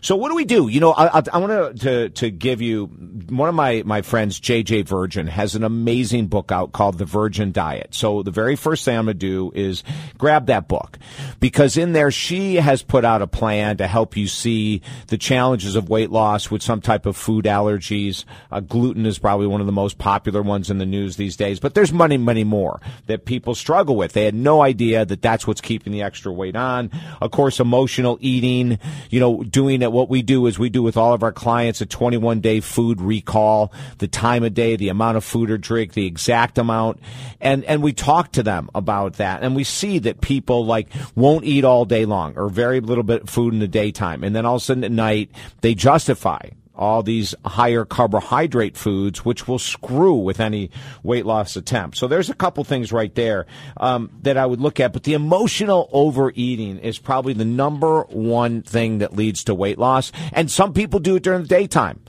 So 0.03 0.17
what 0.17 0.27
do 0.27 0.35
we 0.35 0.43
do? 0.43 0.67
You 0.67 0.81
know, 0.81 0.91
I, 0.91 1.19
I, 1.19 1.23
I 1.31 1.37
want 1.37 1.79
to 1.79 2.09
to 2.09 2.29
give 2.29 2.61
you 2.61 2.87
one 3.29 3.47
of 3.47 3.55
my 3.55 3.83
my 3.85 4.01
friends, 4.01 4.37
JJ 4.37 4.85
Virgin, 4.85 5.27
has 5.27 5.55
an 5.55 5.63
amazing 5.63 6.27
book 6.27 6.51
out 6.51 6.73
called 6.73 6.97
The 6.97 7.05
Virgin 7.05 7.53
Diet. 7.53 7.95
So 7.95 8.21
the 8.21 8.29
very 8.29 8.57
first 8.57 8.83
thing 8.83 8.97
I'm 8.97 9.05
going 9.05 9.17
to 9.17 9.19
do 9.19 9.53
is 9.55 9.81
grab 10.17 10.47
that 10.47 10.67
book 10.67 10.99
because 11.39 11.77
in 11.77 11.93
there 11.93 12.11
she 12.11 12.55
has 12.55 12.83
put 12.83 13.05
out 13.05 13.21
a 13.21 13.27
plan 13.27 13.77
to 13.77 13.87
help 13.87 14.17
you 14.17 14.27
see 14.27 14.81
the 15.07 15.17
challenges 15.17 15.77
of 15.77 15.87
weight 15.87 16.09
loss 16.09 16.51
with 16.51 16.61
some 16.61 16.81
type 16.81 17.05
of 17.05 17.15
food 17.15 17.45
allergies. 17.45 18.25
Uh, 18.51 18.59
gluten 18.59 19.05
is 19.05 19.17
probably 19.19 19.47
one 19.47 19.61
of 19.61 19.67
the 19.67 19.71
most 19.71 19.99
popular 19.99 20.41
ones 20.41 20.69
in 20.69 20.79
the 20.79 20.85
news 20.85 21.15
these 21.15 21.37
days, 21.37 21.61
but 21.61 21.75
there's 21.75 21.93
many 21.93 22.17
many 22.17 22.43
more 22.43 22.81
that 23.07 23.23
people 23.23 23.55
struggle 23.55 23.95
with. 23.95 24.11
They 24.11 24.25
had 24.25 24.35
no 24.35 24.61
idea 24.61 25.05
that 25.05 25.21
that's 25.21 25.47
what's 25.47 25.61
keeping 25.61 25.93
the 25.93 26.01
extra 26.01 26.33
weight 26.33 26.57
on. 26.57 26.91
Of 27.21 27.31
course, 27.31 27.61
emotional 27.61 28.17
eating. 28.19 28.79
You 29.09 29.21
know, 29.21 29.43
doing 29.43 29.81
it 29.81 29.92
what 29.93 30.09
we 30.09 30.21
do 30.21 30.47
is 30.47 30.59
we 30.59 30.69
do 30.69 30.83
with 30.83 30.97
all 30.97 31.13
of 31.13 31.23
our 31.23 31.31
clients 31.31 31.79
a 31.79 31.85
21 31.85 32.41
day 32.41 32.59
food 32.59 32.99
recall, 32.99 33.71
the 33.99 34.07
time 34.07 34.43
of 34.43 34.53
day, 34.53 34.75
the 34.75 34.89
amount 34.89 35.17
of 35.17 35.23
food 35.23 35.49
or 35.49 35.57
drink, 35.57 35.93
the 35.93 36.05
exact 36.05 36.57
amount. 36.57 36.99
And, 37.39 37.63
and 37.65 37.81
we 37.81 37.93
talk 37.93 38.33
to 38.33 38.43
them 38.43 38.69
about 38.75 39.13
that. 39.13 39.43
And 39.43 39.55
we 39.55 39.63
see 39.63 39.99
that 39.99 40.19
people 40.19 40.65
like 40.65 40.87
won't 41.15 41.45
eat 41.45 41.63
all 41.63 41.85
day 41.85 42.05
long 42.05 42.33
or 42.35 42.49
very 42.49 42.81
little 42.81 43.03
bit 43.03 43.23
of 43.23 43.29
food 43.29 43.53
in 43.53 43.59
the 43.59 43.67
daytime. 43.67 44.23
And 44.23 44.35
then 44.35 44.45
all 44.45 44.55
of 44.55 44.61
a 44.61 44.65
sudden 44.65 44.83
at 44.83 44.91
night, 44.91 45.29
they 45.61 45.75
justify 45.75 46.49
all 46.75 47.03
these 47.03 47.35
higher 47.45 47.85
carbohydrate 47.85 48.75
foods, 48.75 49.23
which 49.23 49.47
will 49.47 49.59
screw 49.59 50.15
with 50.15 50.39
any 50.39 50.71
weight 51.03 51.25
loss 51.25 51.55
attempt. 51.55 51.97
So 51.97 52.07
there's 52.07 52.29
a 52.29 52.33
couple 52.33 52.63
things 52.63 52.91
right 52.91 53.13
there 53.13 53.45
um, 53.77 54.09
that 54.23 54.37
I 54.37 54.45
would 54.45 54.59
look 54.59 54.79
at. 54.79 54.93
But 54.93 55.03
the 55.03 55.13
emotional 55.13 55.89
overeating 55.91 56.79
is 56.79 56.97
probably 56.97 57.33
the 57.33 57.45
number 57.45 58.01
one 58.09 58.63
thing 58.63 58.99
that 58.99 59.15
leads 59.15 59.43
to 59.45 59.53
weight 59.53 59.77
loss. 59.77 60.11
And 60.31 60.49
some 60.49 60.73
people 60.73 60.99
do 60.99 61.15
it 61.15 61.23
during 61.23 61.43
the 61.43 61.47
daytime. 61.47 61.99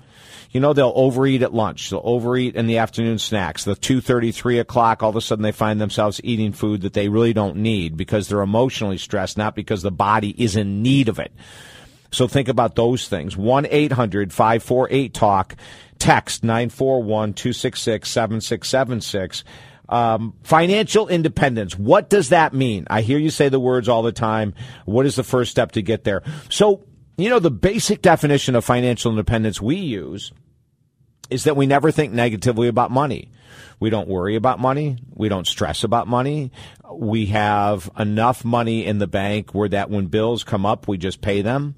You 0.50 0.60
know, 0.60 0.72
they'll 0.72 0.92
overeat 0.94 1.42
at 1.42 1.52
lunch. 1.52 1.90
They'll 1.90 2.00
overeat 2.04 2.54
in 2.54 2.68
the 2.68 2.78
afternoon 2.78 3.18
snacks. 3.18 3.64
The 3.64 3.74
two 3.74 4.00
thirty, 4.00 4.30
three 4.30 4.60
o'clock, 4.60 5.02
all 5.02 5.10
of 5.10 5.16
a 5.16 5.20
sudden 5.20 5.42
they 5.42 5.50
find 5.50 5.80
themselves 5.80 6.20
eating 6.22 6.52
food 6.52 6.82
that 6.82 6.92
they 6.92 7.08
really 7.08 7.32
don't 7.32 7.56
need 7.56 7.96
because 7.96 8.28
they're 8.28 8.40
emotionally 8.40 8.98
stressed, 8.98 9.36
not 9.36 9.56
because 9.56 9.82
the 9.82 9.90
body 9.90 10.30
is 10.30 10.54
in 10.54 10.80
need 10.80 11.08
of 11.08 11.18
it. 11.18 11.32
So 12.14 12.28
think 12.28 12.48
about 12.48 12.76
those 12.76 13.08
things. 13.08 13.36
1 13.36 13.66
800 13.70 14.32
548 14.32 15.14
TALK, 15.14 15.56
text 15.98 16.44
941 16.44 17.34
266 17.34 18.08
7676. 18.08 19.44
Um, 19.86 20.34
financial 20.42 21.08
independence. 21.08 21.78
What 21.78 22.08
does 22.08 22.30
that 22.30 22.54
mean? 22.54 22.86
I 22.88 23.02
hear 23.02 23.18
you 23.18 23.30
say 23.30 23.50
the 23.50 23.60
words 23.60 23.88
all 23.88 24.02
the 24.02 24.12
time. 24.12 24.54
What 24.86 25.04
is 25.04 25.16
the 25.16 25.22
first 25.22 25.50
step 25.50 25.72
to 25.72 25.82
get 25.82 26.04
there? 26.04 26.22
So, 26.48 26.84
you 27.18 27.28
know, 27.28 27.38
the 27.38 27.50
basic 27.50 28.00
definition 28.00 28.54
of 28.54 28.64
financial 28.64 29.10
independence 29.10 29.60
we 29.60 29.76
use 29.76 30.32
is 31.28 31.44
that 31.44 31.56
we 31.56 31.66
never 31.66 31.90
think 31.90 32.12
negatively 32.12 32.68
about 32.68 32.90
money. 32.90 33.30
We 33.80 33.90
don't 33.90 34.08
worry 34.08 34.36
about 34.36 34.60
money. 34.60 34.98
We 35.14 35.28
don't 35.28 35.46
stress 35.46 35.84
about 35.84 36.08
money. 36.08 36.52
We 36.92 37.26
have 37.26 37.90
enough 37.98 38.44
money 38.44 38.84
in 38.86 38.98
the 38.98 39.06
bank 39.06 39.54
where 39.54 39.68
that 39.68 39.90
when 39.90 40.06
bills 40.06 40.44
come 40.44 40.64
up, 40.64 40.88
we 40.88 40.98
just 40.98 41.20
pay 41.20 41.42
them. 41.42 41.74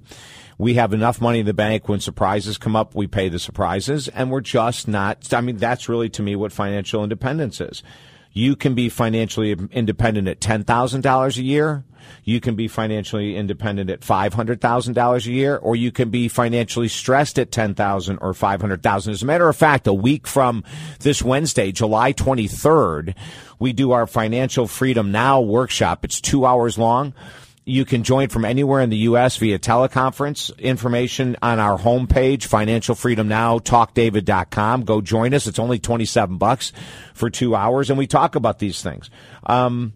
We 0.59 0.75
have 0.75 0.95
enough 0.95 1.21
money 1.21 1.41
in 1.41 1.47
the 1.47 1.53
bank 1.53 1.89
when 1.89 2.01
surprises 2.01 2.57
come 2.57 2.77
up, 2.77 2.95
we 2.95 3.07
pay 3.07 3.29
the 3.29 3.39
surprises, 3.39 4.09
and 4.09 4.31
we're 4.31 4.41
just 4.41 4.89
not. 4.89 5.33
I 5.35 5.43
mean, 5.43 5.59
that's 5.59 5.89
really 5.89 6.09
to 6.11 6.23
me 6.23 6.35
what 6.35 6.51
financial 6.51 7.03
independence 7.03 7.61
is. 7.61 7.83
You 8.37 8.55
can 8.55 8.75
be 8.75 8.91
financially 8.91 9.53
independent 9.73 10.29
at 10.29 10.41
$10,000 10.41 11.39
a 11.39 11.43
year. 11.43 11.85
You 12.23 12.39
can 12.39 12.55
be 12.55 12.69
financially 12.69 13.35
independent 13.35 13.89
at 13.89 14.03
$500,000 14.03 15.27
a 15.27 15.33
year, 15.33 15.57
or 15.57 15.75
you 15.75 15.91
can 15.91 16.11
be 16.11 16.29
financially 16.29 16.89
stressed 16.89 17.39
at 17.39 17.51
10,000 17.51 18.19
or 18.19 18.35
500,000. 18.35 19.13
As 19.15 19.23
a 19.23 19.27
matter 19.27 19.49
of 19.49 19.57
fact, 19.57 19.87
a 19.87 19.95
week 19.95 20.27
from 20.27 20.65
this 21.01 21.23
Wednesday, 21.23 21.73
July 21.73 22.13
23rd, 22.13 23.15
we 23.59 23.73
do 23.73 23.93
our 23.93 24.07
Financial 24.07 24.67
Freedom 24.67 25.11
Now 25.11 25.41
workshop. 25.41 26.05
It's 26.05 26.21
two 26.21 26.45
hours 26.45 26.77
long. 26.77 27.15
You 27.69 27.85
can 27.85 28.05
join 28.05 28.29
from 28.29 28.45
anywhere 28.45 28.81
in 28.81 28.91
the 28.91 28.97
U.S. 28.99 29.39
via 29.39 29.59
teleconference. 29.59 30.57
Information 30.57 31.37
on 31.43 31.59
our 31.59 31.77
homepage, 31.77 32.45
Financial 32.45 32.95
Freedom 32.95 33.27
Now, 33.27 33.59
talkdavid.com. 33.59 34.85
Go 34.85 35.01
join 35.01 35.35
us. 35.35 35.49
It's 35.49 35.59
only 35.59 35.81
27 35.81 36.39
bucks 36.39 36.73
for 37.13 37.29
two 37.29 37.57
hours, 37.57 37.91
and 37.91 37.99
we 37.99 38.07
talk 38.07 38.37
about 38.37 38.61
these 38.61 38.83
things. 38.83 39.11
Um, 39.45 39.95